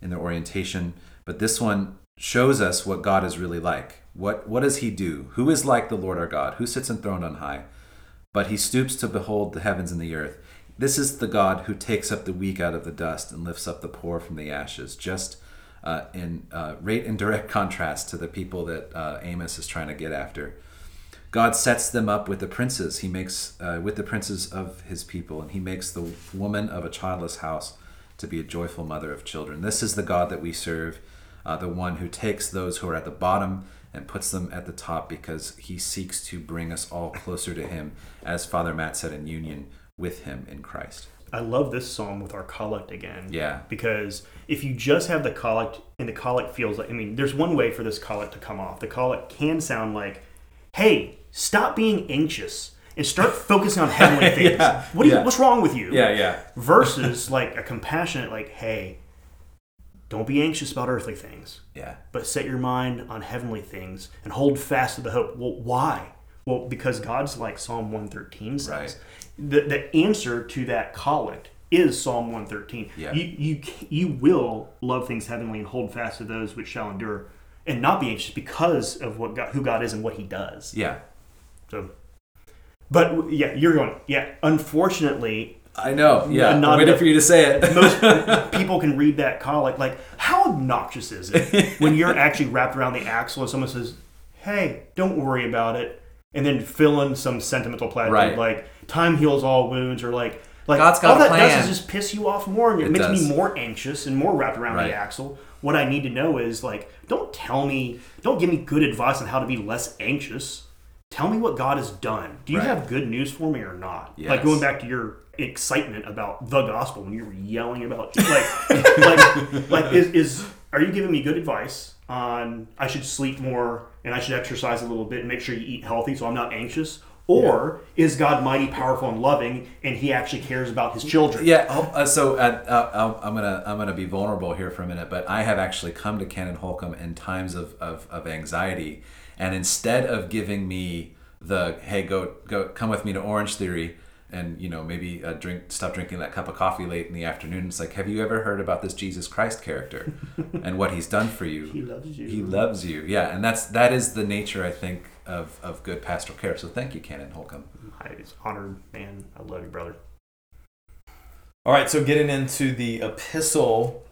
[0.00, 0.92] in their orientation,
[1.24, 4.02] but this one shows us what God is really like.
[4.14, 5.30] What what does He do?
[5.30, 6.54] Who is like the Lord our God?
[6.54, 7.64] Who sits enthroned on high?
[8.32, 10.38] but he stoops to behold the heavens and the earth.
[10.78, 13.68] This is the God who takes up the weak out of the dust and lifts
[13.68, 15.36] up the poor from the ashes, just
[15.84, 19.94] uh, in uh, right direct contrast to the people that uh, Amos is trying to
[19.94, 20.54] get after.
[21.30, 22.98] God sets them up with the princes.
[22.98, 26.84] He makes uh, with the princes of his people, and he makes the woman of
[26.84, 27.76] a childless house
[28.18, 29.62] to be a joyful mother of children.
[29.62, 31.00] This is the God that we serve,
[31.44, 33.64] uh, the one who takes those who are at the bottom
[33.94, 37.66] and puts them at the top because he seeks to bring us all closer to
[37.66, 37.92] him,
[38.24, 39.68] as Father Matt said, in union
[40.02, 41.06] with him in Christ.
[41.32, 43.28] I love this psalm with our collect again.
[43.30, 43.60] Yeah.
[43.70, 47.32] Because if you just have the collect and the collect feels like, I mean, there's
[47.34, 48.80] one way for this collect to come off.
[48.80, 50.22] The collect can sound like,
[50.74, 54.58] hey, stop being anxious and start focusing on heavenly things.
[54.60, 55.24] Yeah, What do you, yeah.
[55.24, 55.94] What's wrong with you?
[55.94, 56.40] Yeah, yeah.
[56.56, 58.98] Versus like a compassionate, like, hey,
[60.10, 61.94] don't be anxious about earthly things, Yeah.
[62.12, 65.36] but set your mind on heavenly things and hold fast to the hope.
[65.38, 66.08] Well, why?
[66.44, 68.68] Well, because God's like Psalm 113 says.
[68.70, 68.98] Right.
[69.38, 72.90] The, the answer to that collect is Psalm 113.
[72.96, 73.12] Yeah.
[73.12, 77.26] You, you, you will love things heavenly and hold fast to those which shall endure
[77.66, 80.74] and not be anxious because of what God, who God is and what he does.
[80.74, 80.98] Yeah.
[81.70, 81.90] So,
[82.90, 86.28] but yeah, you're going, yeah, unfortunately, I know.
[86.28, 86.50] Yeah.
[86.50, 87.74] I'm not waiting for you to say it.
[87.74, 92.76] most people can read that collect like how obnoxious is it when you're actually wrapped
[92.76, 93.94] around the axle and someone says
[94.40, 96.01] hey don't worry about it
[96.34, 98.38] and then fill in some sentimental platitude Right.
[98.38, 101.48] like time heals all wounds or like like God's got all a that plan.
[101.58, 103.28] does is just piss you off more and it, It makes does.
[103.28, 104.88] me more anxious and more wrapped around Right.
[104.88, 108.56] the axle what i need to know is like don't tell me don't give me
[108.56, 110.66] good advice on how to be less anxious
[111.10, 112.66] tell me what god has done do you Right.
[112.68, 116.62] have good news for me or not like going back to your excitement about the
[116.66, 121.22] gospel when you were yelling about like like like is, is are you giving me
[121.22, 125.28] good advice on I should sleep more and I should exercise a little bit and
[125.28, 127.00] make sure you eat healthy so I'm not anxious?
[127.28, 131.46] Or is God mighty, powerful, and loving, and He actually cares about His children?
[131.46, 131.66] Yeah.
[131.70, 135.08] oh, Uh, so uh, uh, I'm gonna I'm gonna be vulnerable here for a minute,
[135.08, 139.02] but I have actually come to Canon Holcomb in times of, of, of anxiety,
[139.38, 143.96] and instead of giving me the hey go go come with me to Orange Theory,
[144.32, 147.24] and you know maybe uh, drink stop drinking that cup of coffee late in the
[147.24, 147.66] afternoon.
[147.66, 150.12] It's like have you ever heard about this Jesus Christ character
[150.62, 151.66] and what he's done for you?
[151.66, 152.26] He loves you.
[152.26, 153.02] He loves you.
[153.02, 156.56] Yeah, and that's that is the nature I think of of good pastoral care.
[156.56, 157.64] So thank you, Canon Holcomb.
[158.00, 159.26] I was honored, man.
[159.38, 159.96] I love you, brother.
[161.64, 164.02] All right, so getting into the epistle,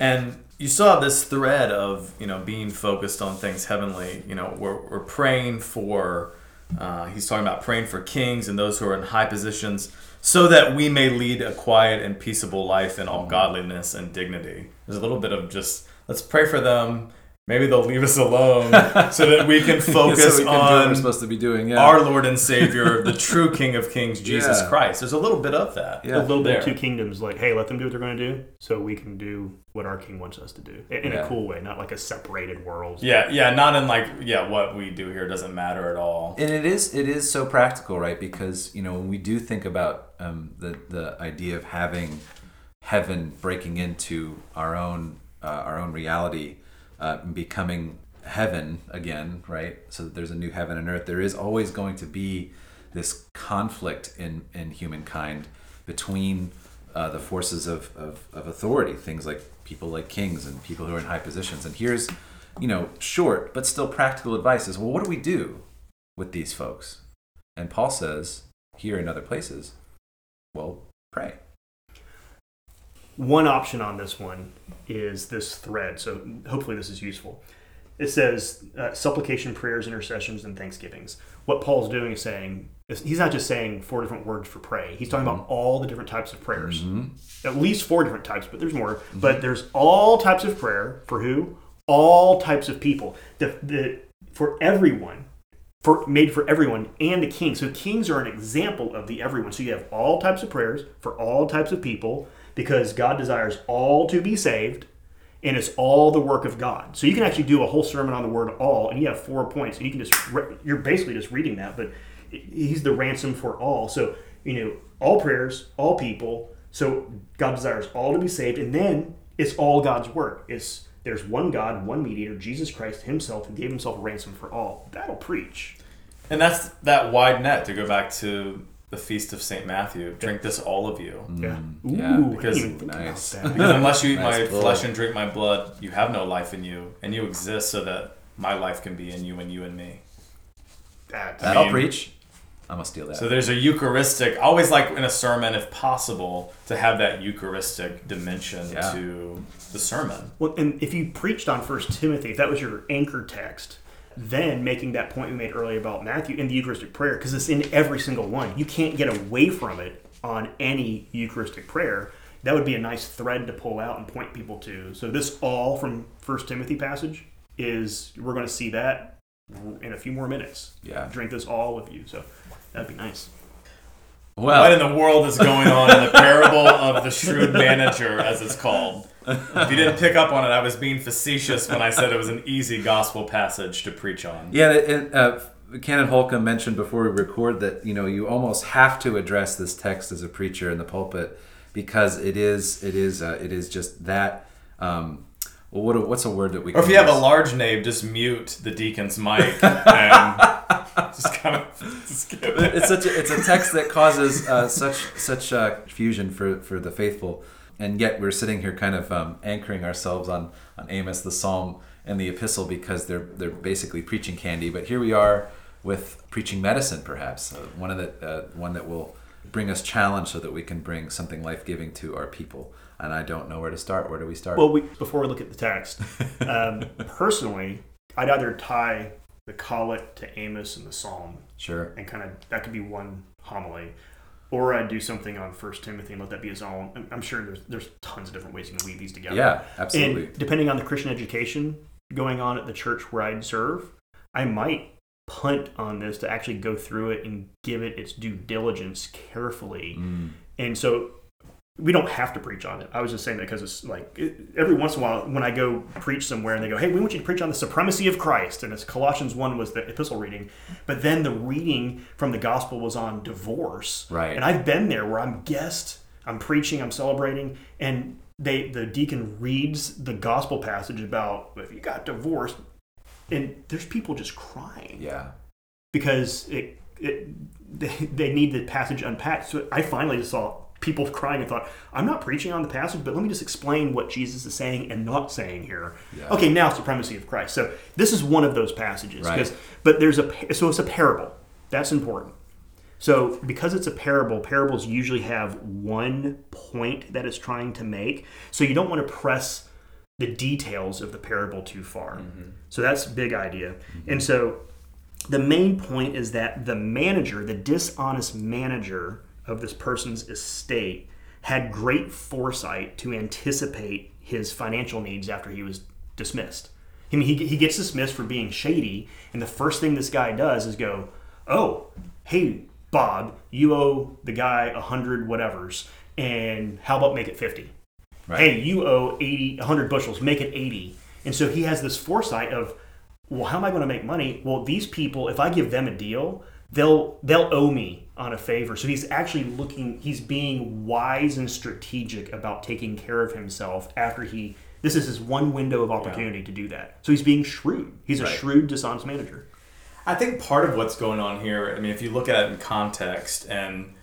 [0.00, 4.22] and you still have this thread of you know being focused on things heavenly.
[4.26, 6.32] You know, we're we're praying for.
[6.78, 10.48] Uh, he's talking about praying for kings and those who are in high positions, so
[10.48, 14.70] that we may lead a quiet and peaceable life in all godliness and dignity.
[14.86, 17.12] There's a little bit of just let's pray for them.
[17.48, 18.70] Maybe they'll leave us alone,
[19.12, 21.70] so that we can focus so we can do what we're supposed to be doing.
[21.70, 21.82] Yeah.
[21.84, 24.68] our Lord and Savior, the true King of Kings, Jesus Yeah.
[24.68, 25.00] Christ.
[25.00, 26.04] There's a little bit of that.
[26.04, 26.18] Yeah.
[26.18, 28.32] a little bit of two kingdoms like hey let them do what they're going to
[28.34, 31.24] do so we can do what our king wants us to do in, in Yeah.
[31.24, 34.76] a cool way not like a separated world Yeah, yeah, not in like yeah, what
[34.76, 36.36] we do here doesn't matter at all.
[36.38, 39.64] and it is it is so practical right because you know when we do think
[39.64, 42.20] about um, the the idea of having
[42.82, 46.56] heaven breaking into our own uh, our own reality
[47.02, 51.34] uh, becoming heaven again right so that there's a new heaven and earth there is
[51.34, 52.52] always going to be
[52.94, 55.48] this conflict in in humankind
[55.86, 56.52] between
[56.94, 60.94] uh, the forces of, of, of authority things like people like kings and people who
[60.94, 62.08] are in high positions and here's
[62.60, 65.62] you know short but still practical advice is well what do we do
[66.16, 67.02] with these folks.
[67.56, 68.44] And Paul says
[68.76, 69.72] here in other places,
[70.54, 71.34] well, pray.
[73.22, 74.52] One option on this one
[74.88, 76.00] is this thread.
[76.00, 77.42] So hopefully this is useful.
[77.98, 81.18] It says uh, supplication prayers intercessions and thanksgivings.
[81.44, 84.96] What paul's doing is saying he's not just saying four different words for pray.
[84.96, 85.52] He's talking about mm-hmm.
[85.52, 86.82] all the different types of prayers.
[86.82, 87.46] Mm-hmm.
[87.46, 88.96] At least four different types but there's more.
[88.96, 89.20] Mm-hmm.
[89.20, 91.56] But there's all types of prayer for who?
[91.86, 93.16] All types of people.
[93.38, 94.00] The, the
[94.32, 95.26] for everyone
[95.82, 97.54] for made for everyone and the king.
[97.54, 99.52] So kings are an example of the everyone.
[99.52, 103.58] So you have all types of prayers for all types of people because God desires
[103.66, 104.86] all to be saved
[105.42, 106.96] and it's all the work of God.
[106.96, 109.20] So you can actually do a whole sermon on the word all and you have
[109.20, 111.90] four points and you can just re- you're basically just reading that but
[112.30, 113.88] he's the ransom for all.
[113.88, 116.50] So, you know, all prayers, all people.
[116.70, 120.44] So God desires all to be saved and then it's all God's work.
[120.48, 124.52] It's there's one God, one mediator, Jesus Christ himself who gave himself a ransom for
[124.52, 124.88] all.
[124.92, 125.78] That'll preach.
[126.30, 130.14] And that's that wide net to go back to the feast of Saint Matthew.
[130.20, 131.24] Drink this, all of you.
[131.36, 131.56] Yeah.
[131.82, 133.34] Mm, yeah, Ooh, because- I didn't even think nice.
[133.34, 134.60] Because unless you eat Nice my blood.
[134.62, 137.82] flesh and drink my blood, you have no life in you, and you exist so
[137.84, 140.00] that my life can be in you and you in me.
[141.08, 142.12] That- That mean- I'll preach.
[142.68, 143.16] I'm gonna steal that.
[143.16, 144.38] So there's a Eucharistic.
[144.40, 148.92] Always like in a sermon, if possible, to have that Eucharistic dimension Yeah.
[148.92, 150.32] to the sermon.
[150.38, 153.78] Well, and if you preached on First Timothy, if that was your anchor text,
[154.16, 157.48] then making that point we made earlier about Matthew in the Eucharistic prayer, because it's
[157.48, 158.56] in every single one.
[158.58, 162.12] You can't get away from it on any Eucharistic prayer.
[162.44, 164.94] That would be a nice thread to pull out and point people to.
[164.94, 167.24] So this all from First Timothy passage
[167.58, 169.18] is we're going to see that
[169.80, 170.72] in a few more minutes.
[170.82, 171.08] Yeah.
[171.12, 172.04] Drink this all with you.
[172.06, 172.24] So
[172.72, 173.28] that'd be nice.
[174.36, 178.18] well, what in the world is going on in the parable of the shrewd manager,
[178.18, 179.08] as it's called?
[179.26, 182.16] If you didn't pick up on it, I was being facetious when I said it
[182.16, 184.50] was an easy gospel passage to preach on.
[184.52, 184.72] yeah.
[184.72, 185.40] And, uh,
[185.80, 189.74] Canon Holcomb mentioned before we record that you know you almost have to address this
[189.74, 191.38] text as a preacher in the pulpit
[191.72, 194.46] because it is it is uh, it is just that.
[194.78, 195.24] Um,
[195.70, 196.72] well, what what's a word that we?
[196.72, 200.36] Can Or if you have a large name, just mute the deacon's mic and
[201.14, 202.74] just kind of skip it.
[202.74, 206.78] it's such a, it's a text that causes uh, such such uh, confusion for for
[206.78, 207.42] the faithful,
[207.78, 211.76] and yet we're sitting here kind of um, anchoring ourselves on on Amos, the Psalm,
[212.04, 214.70] and the Epistle because they're they're basically preaching candy.
[214.70, 215.48] But here we are
[215.82, 219.16] with preaching medicine, perhaps uh, one of the uh, one that will
[219.50, 222.72] bring us challenge so that we can bring something life giving to our people.
[222.98, 224.08] And I don't know where to start.
[224.08, 224.58] Where do we start?
[224.58, 226.00] Well, we, before we look at the text,
[226.40, 227.82] um, personally,
[228.16, 229.12] I'd either tie
[229.46, 231.92] the collect to Amos and the Psalm, sure.
[231.96, 233.92] and kind of that could be one homily,
[234.52, 237.08] or I'd do something on First Timothy and let that be his own.
[237.10, 239.34] I'm- sure there's there's tons of different ways you can weave these together.
[239.34, 240.26] Yeah, absolutely.
[240.26, 241.76] And depending on the Christian education
[242.14, 243.90] going on at the church where I'd serve,
[244.34, 244.94] I might
[245.26, 249.96] punt on this to actually go through it and give it its due diligence carefully.
[249.98, 250.30] Mm.
[250.58, 251.12] And so
[251.78, 252.90] we don't have to preach on it.
[252.92, 255.42] I was just saying that because it's like it, every once in a while when
[255.42, 257.54] I go preach somewhere and they go, "Hey, we want you to preach on the
[257.54, 260.50] supremacy of Christ," and it's Colossians one was the epistle reading,
[260.86, 264.06] but then the reading from the gospel was on divorce.
[264.10, 264.36] Right.
[264.36, 269.38] And I've been there where I'm guest, I'm preaching, I'm celebrating, and they the deacon
[269.40, 272.56] reads the gospel passage about if you got divorced,
[273.30, 275.30] and there's people just crying Yeah.
[275.92, 277.28] because it, it
[277.78, 279.48] they, they need the passage unpacked.
[279.48, 283.02] So I finally just saw people crying and thought, I'm not preaching on the passage,
[283.02, 285.94] but let me just explain what Jesus is saying and not saying here.
[286.14, 286.28] Yeah.
[286.28, 287.54] Okay, now supremacy of Christ.
[287.54, 289.26] So this is one of those passages.
[289.26, 289.50] Right.
[289.82, 291.32] But there's a so it's a parable.
[291.70, 292.34] That's important.
[292.98, 298.26] So because it's a parable, parables usually have one point that it's trying to make.
[298.50, 299.68] So you don't want to press
[300.18, 302.18] the details of the parable too far.
[302.18, 302.50] Mm-hmm.
[302.68, 303.72] So that's a big idea.
[303.72, 304.10] Mm-hmm.
[304.10, 304.60] And so
[305.28, 311.08] the main point is that the manager, the dishonest manager of this person's estate,
[311.42, 315.82] had great foresight to anticipate his financial needs after he was
[316.16, 316.70] dismissed.
[317.12, 320.32] I mean, he, he gets dismissed for being shady, and the first thing this guy
[320.32, 321.08] does is go,
[321.46, 321.88] "Oh,
[322.24, 327.70] hey, Bob, you owe the guy a hundred whatevers, and how about make it 50?
[328.28, 328.40] Right.
[328.40, 330.96] Hey, you owe 80, 100 bushels, make it 80.
[331.24, 332.74] And so he has this foresight of,
[333.28, 334.40] well, how am I going to make money?
[334.44, 338.38] Well, these people, if I give them a deal, they'll they'll owe me on a
[338.38, 338.76] favor.
[338.76, 344.22] So he's actually looking, he's being wise and strategic about taking care of himself after
[344.22, 344.56] he.
[344.82, 346.98] This is his one window of opportunity to do that.
[347.02, 347.92] So he's being shrewd.
[348.04, 349.46] He's a shrewd, dishonest manager.
[350.04, 352.52] I think part of what's going on here, I mean, if you look at it
[352.52, 353.94] in context and,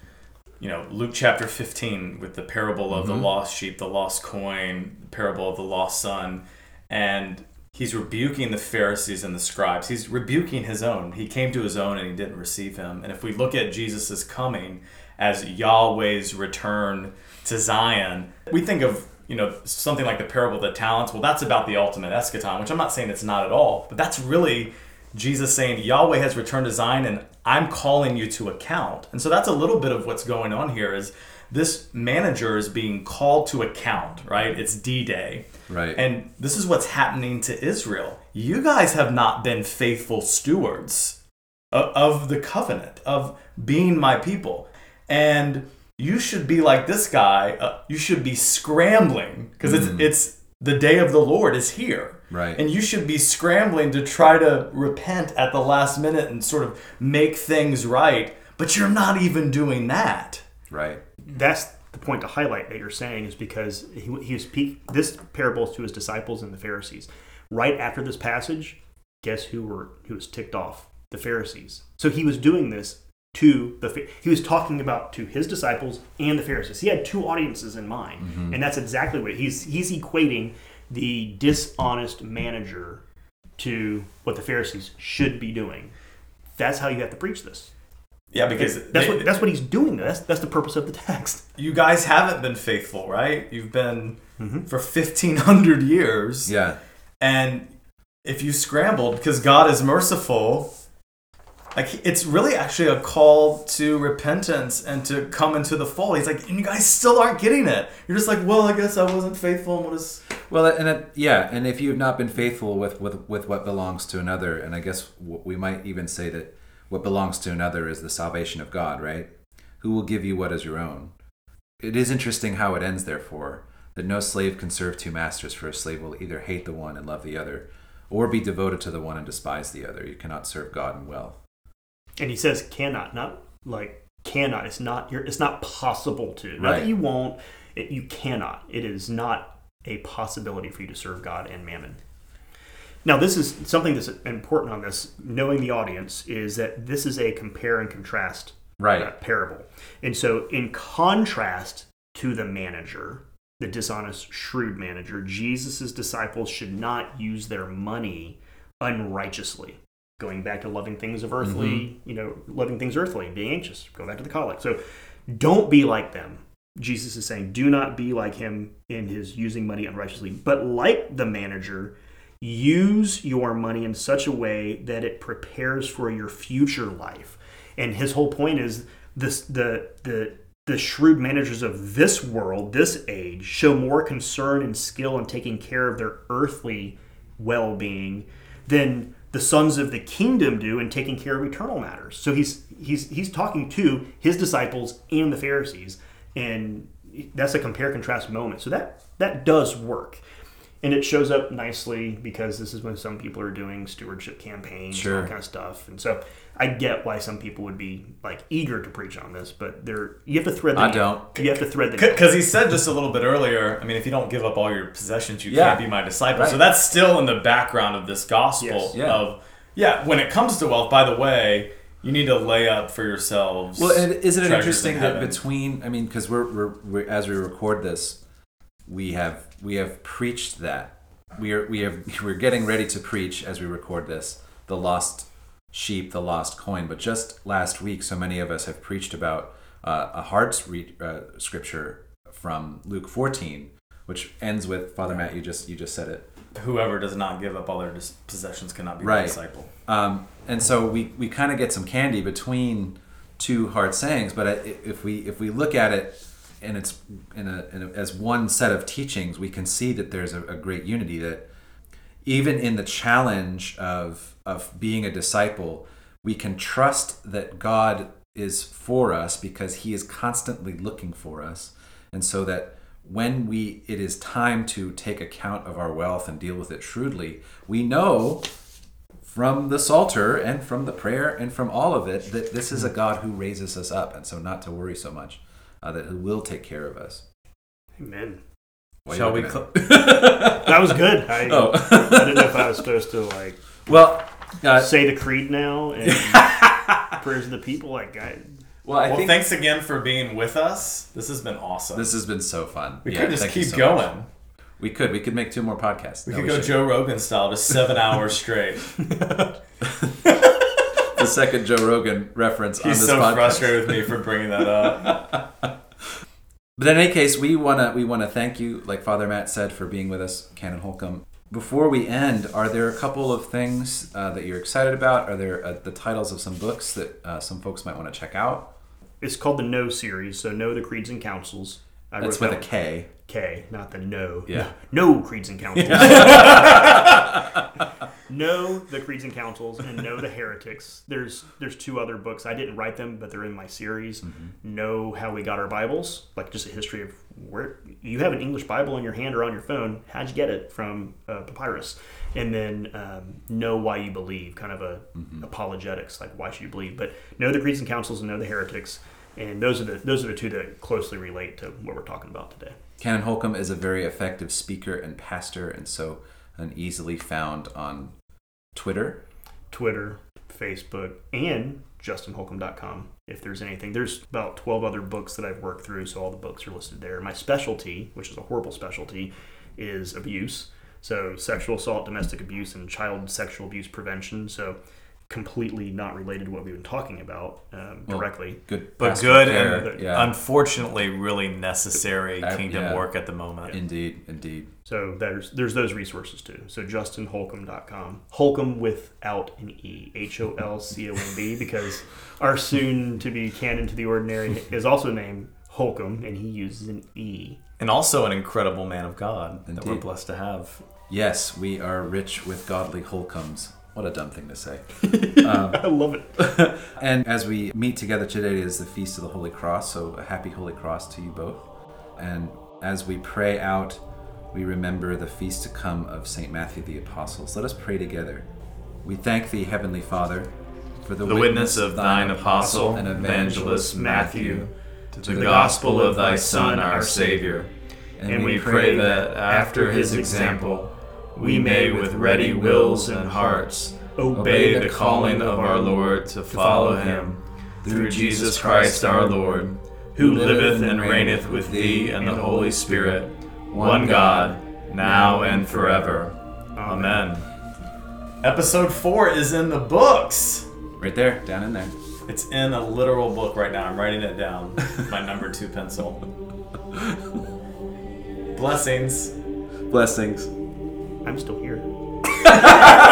[0.61, 3.23] you know, Luke chapter 15 with the parable of the mm-hmm.
[3.23, 6.45] lost sheep, the lost coin, the parable of the lost son,
[6.89, 7.43] and
[7.79, 9.87] he's rebuking the Pharisees and the scribes.
[9.87, 11.13] He's rebuking his own.
[11.13, 13.05] He came to his own and he didn't receive him.
[13.05, 14.81] And if we look at Jesus' coming
[15.17, 17.13] as Yahweh's return
[17.45, 21.13] to Zion, we think of you know something like the parable of the talents.
[21.13, 23.97] Well, that's about the ultimate eschaton, which I'm not saying it's not at all, but
[23.97, 24.73] that's really
[25.15, 29.07] Jesus saying Yahweh has returned to Zion and I'm calling you to account.
[29.13, 31.13] And so that's a little bit of what's going on here is
[31.51, 34.57] this manager is being called to account, right?
[34.59, 35.45] It's D-Day.
[35.67, 35.95] Right.
[35.97, 38.19] And this is what's happening to Israel.
[38.33, 41.23] You guys have not been faithful stewards
[41.71, 44.67] of, of the covenant, of being my people.
[45.07, 47.51] And you should be like this guy.
[47.53, 52.21] Uh, you should be scrambling because it's it's the day of the Lord is here.
[52.31, 52.57] Right.
[52.59, 56.63] And you should be scrambling to try to repent at the last minute and sort
[56.63, 60.41] of make things right, but you're not even doing that.
[60.69, 60.99] Right.
[61.37, 65.17] That's the point to highlight that you're saying is because he, he was speak, this
[65.33, 67.07] parable to his disciples and the Pharisees.
[67.49, 68.77] Right after this passage,
[69.23, 70.87] guess who were who was ticked off?
[71.11, 71.83] The Pharisees.
[71.97, 73.01] So he was doing this
[73.35, 76.81] to the he was talking about to his disciples and the Pharisees.
[76.81, 78.53] He had two audiences in mind, mm-hmm.
[78.53, 80.53] and that's exactly what he's he's equating
[80.91, 83.03] the dishonest manager
[83.57, 85.91] to what the Pharisees should be doing.
[86.57, 87.71] That's how you have to preach this.
[88.31, 89.97] Yeah, because That's they- what that's what he's doing.
[89.97, 91.45] That's that's the purpose of the text.
[91.57, 93.47] you guys haven't been faithful, right?
[93.51, 94.65] You've been mm-hmm.
[94.65, 96.51] for 1500 years.
[96.51, 96.77] Yeah.
[97.19, 97.67] And
[98.23, 100.73] if you scrambled because God is merciful,
[101.75, 106.17] like it's really actually a call to repentance and to come into the fold.
[106.17, 107.89] He's like, and you guys still aren't getting it.
[108.07, 109.77] You're just like, well, I guess I wasn't faithful.
[109.77, 113.01] And what is Well, and it, yeah, and if you have not been faithful with,
[113.01, 116.58] with, with what belongs to another, and I guess we might even say that
[116.89, 119.29] what belongs to another is the salvation of God, right?
[119.79, 121.11] Who will give you what is your own?
[121.81, 123.63] It is interesting how it ends, therefore,
[123.95, 126.97] that no slave can serve two masters, for a slave will either hate the one
[126.97, 127.69] and love the other,
[128.09, 130.05] or be devoted to the one and despise the other.
[130.05, 131.35] You cannot serve God and wealth.
[132.19, 134.65] And he says cannot, not like cannot.
[134.65, 136.59] It's not you're, it's not possible to.
[136.59, 136.79] Not Right.
[136.81, 137.39] that you won't.
[137.75, 138.63] It, you cannot.
[138.69, 141.95] It is not a possibility for you to serve God and mammon.
[143.09, 145.13] Now, this is something that's important on this.
[145.23, 149.01] Knowing the audience is that this is a compare and contrast Right.
[149.01, 149.65] uh, parable,
[150.03, 153.23] and so in contrast to the manager,
[153.59, 158.39] the dishonest, shrewd manager, Jesus' disciples should not use their money
[158.79, 159.79] unrighteously.
[160.19, 163.89] Going back to loving things of earthly, you know, loving things earthly, being anxious.
[163.93, 164.61] Go back to the collect.
[164.61, 164.79] So
[165.39, 166.37] don't be like them.
[166.79, 171.17] Jesus is saying, do not be like him in his using money unrighteously, but like
[171.17, 171.97] the manager,
[172.41, 177.37] use your money in such a way that it prepares for your future life.
[177.77, 178.85] And his whole point is
[179.15, 184.77] this the the the shrewd managers of this world, this age, show more concern and
[184.77, 186.99] skill in taking care of their earthly
[187.39, 188.23] well-being
[188.67, 192.17] than the sons of the kingdom do in taking care of eternal matters.
[192.17, 195.97] So he's he's he's talking to his disciples and the Pharisees,
[196.35, 196.87] and
[197.33, 198.61] that's a compare contrast moment.
[198.61, 200.21] So that that does work.
[200.81, 204.95] And it shows up nicely because this is when some people are doing stewardship campaigns
[204.95, 205.15] and Sure.
[205.17, 205.89] all that kind of stuff.
[205.89, 206.23] And so
[206.55, 210.17] I get why some people would be like eager to preach on this, but they're
[210.23, 211.21] you have to thread the I needle.
[211.35, 211.39] don't.
[211.43, 211.97] You have to thread the.
[211.97, 214.55] Because he said just a little bit earlier, I mean, if you don't give up
[214.57, 215.67] all your possessions, you Yeah.
[215.69, 216.43] can't be my disciple.
[216.43, 216.49] Right.
[216.49, 218.95] So that's still in the background of this gospel Yes.
[218.95, 219.13] Yeah.
[219.13, 219.43] of,
[219.75, 223.03] yeah, when it comes to wealth, by the way, you need to lay up for
[223.03, 223.81] yourselves.
[223.81, 227.27] Well, and isn't it interesting in that between I mean, because we're, we're, we're as
[227.27, 228.23] we record this,
[228.89, 230.95] we have we have preached that
[231.39, 235.27] we are we have we're getting ready to preach as we record this the lost
[235.71, 236.87] sheep, the lost coin.
[236.87, 240.95] But just last week, so many of us have preached about uh, a hard re-
[240.99, 243.69] uh, scripture from Luke 14,
[244.07, 245.35] which ends with Father Matt.
[245.35, 246.29] You just you just said it.
[246.61, 249.27] whoever does not give up all their dis- possessions cannot be my Right.
[249.27, 249.67] disciple.
[249.87, 252.97] Um, and so we, we kind of get some candy between
[253.37, 256.13] two hard sayings, but if we if we look at it
[256.61, 257.01] and it's
[257.35, 260.43] in a, in a as one set of teachings, we can see that there's a,
[260.43, 261.49] a great unity that
[262.25, 265.87] even in the challenge of of being a disciple,
[266.23, 271.73] we can trust that God is for us because He is constantly looking for us,
[272.11, 272.77] and so that
[273.09, 276.83] when we it is time to take account of our wealth and deal with it
[276.83, 278.43] shrewdly, we know
[279.23, 282.83] from the Psalter and from the prayer and from all of it that this is
[282.83, 285.39] a God who raises us up, and so not to worry so much,
[285.83, 287.23] uh, that will take care of us.
[288.01, 288.41] Amen.
[289.05, 289.41] Why Shall we?
[289.49, 291.29] Cl- That was good.
[291.29, 291.71] I, Oh.
[291.73, 293.55] I didn't know if I was supposed to like
[293.87, 294.23] well,
[294.63, 296.11] uh, say the creed now and
[297.23, 297.89] prayers of the people.
[297.89, 298.37] Like, I,
[298.83, 301.05] well, I well, think thanks again for being with us.
[301.15, 301.97] This has been awesome.
[301.97, 303.01] this has been so fun.
[303.03, 303.95] we Yeah, could just keep so going.
[304.17, 304.25] much.
[304.79, 305.11] We could.
[305.11, 306.25] We could make two more podcasts.
[306.27, 306.65] We No, could go should.
[306.65, 308.77] Joe Rogan style, just seven hours straight.
[311.19, 313.33] The second Joe Rogan reference on He's this so podcast.
[313.35, 315.55] frustrated with me for bringing that up.
[316.77, 319.85] But in any case, we wanna we wanna thank you, like Father Matt said, for
[319.85, 321.25] being with us, Canon Holcomb.
[321.51, 325.29] Before we end, are there a couple of things uh, that you're excited about?
[325.29, 328.17] Are there uh, the titles of some books that uh, some folks might want to
[328.17, 328.77] check out?
[329.21, 330.39] it's called the Know series.
[330.39, 331.79] So, Know the Creeds and Councils.
[332.13, 333.07] I That's with a that K.
[333.29, 334.43] K, not the No.
[334.47, 334.71] Yeah.
[334.91, 335.87] No, no Creeds and Councils.
[338.29, 341.03] know the Creeds and Councils and Know the Heretics.
[341.07, 342.47] There's there's two other books.
[342.47, 344.23] I didn't write them, but they're in my series.
[344.63, 347.13] Know How We Got Our Bibles, like just a history of
[347.47, 350.01] where you have an English Bible in your hand or on your phone.
[350.09, 351.99] How'd you get it from uh, papyrus?
[352.35, 355.01] And then um, Know Why You Believe, kind of a
[355.43, 356.97] apologetics, like why should you believe?
[356.97, 358.99] But Know the Creeds and Councils and Know the Heretics.
[359.37, 362.31] And those are the those are the two that closely relate to what we're talking
[362.31, 362.73] about today.
[362.99, 366.19] Canon Holcomb is a very effective speaker and pastor, and so
[366.75, 368.11] easily found on
[368.75, 369.25] Twitter.
[369.71, 370.19] Twitter,
[370.49, 373.93] Facebook, and justinholcomb.com if there's anything.
[373.93, 376.99] There's about 12 other books that I've worked through, so all the books are listed
[376.99, 377.21] there.
[377.21, 379.33] My specialty, which is a horrible specialty,
[379.77, 380.71] is abuse.
[381.01, 384.49] So, sexual assault, domestic abuse, and child sexual abuse prevention.
[384.49, 384.77] So,
[385.29, 388.59] completely not related to what we've been talking about um, Well, directly.
[388.65, 392.95] Good, But good care, and yeah, unfortunately really necessary Uh, kingdom yeah.
[392.95, 393.75] work at the moment.
[393.75, 394.67] indeed, indeed.
[394.83, 396.63] So there's there's those resources too.
[396.65, 398.21] So justinholcomb.com.
[398.31, 400.11] Holcomb without an E.
[400.15, 402.01] H O L C O M B because
[402.41, 406.87] our soon to be canon to the ordinary is also named Holcomb and he uses
[406.87, 407.59] an E.
[407.79, 410.81] And also an incredible man of God that we're blessed to have.
[411.11, 413.73] Yes, we are rich with godly Holcombs.
[413.93, 414.79] What a dumb thing to say.
[415.49, 416.79] Um, I love it.
[417.01, 420.23] And as we meet together today is the Feast of the Holy Cross, so a
[420.23, 421.57] happy Holy Cross to you both.
[422.19, 422.49] And
[422.83, 423.99] as we pray out,
[424.53, 426.51] we remember the feast to come of St.
[426.51, 427.55] Matthew the Apostles.
[427.55, 428.45] Let us pray together.
[429.05, 430.51] We thank thee, Heavenly Father,
[431.05, 434.67] for the, The witness of thine apostle and evangelist Matthew
[435.13, 437.65] to the gospel of thy Son, our Savior.
[438.19, 440.91] And we pray that after his example,
[441.39, 446.97] we may with ready wills and hearts obey the calling of our Lord to follow
[446.97, 447.41] him
[447.85, 449.77] through Jesus Christ our Lord,
[450.15, 453.23] who liveth and reigneth with thee and the Holy Spirit,
[453.71, 454.61] one God,
[454.93, 456.35] now and forever.
[456.77, 457.37] Amen.
[458.43, 460.65] Episode 4 is in the books.
[460.99, 461.89] Right there, down in there.
[462.27, 463.85] It's in a literal book right now.
[463.85, 464.75] I'm writing it down.
[465.09, 466.11] My number two pencil.
[468.57, 469.29] Blessings.
[469.89, 470.58] Blessings.
[471.25, 471.81] I'm still here.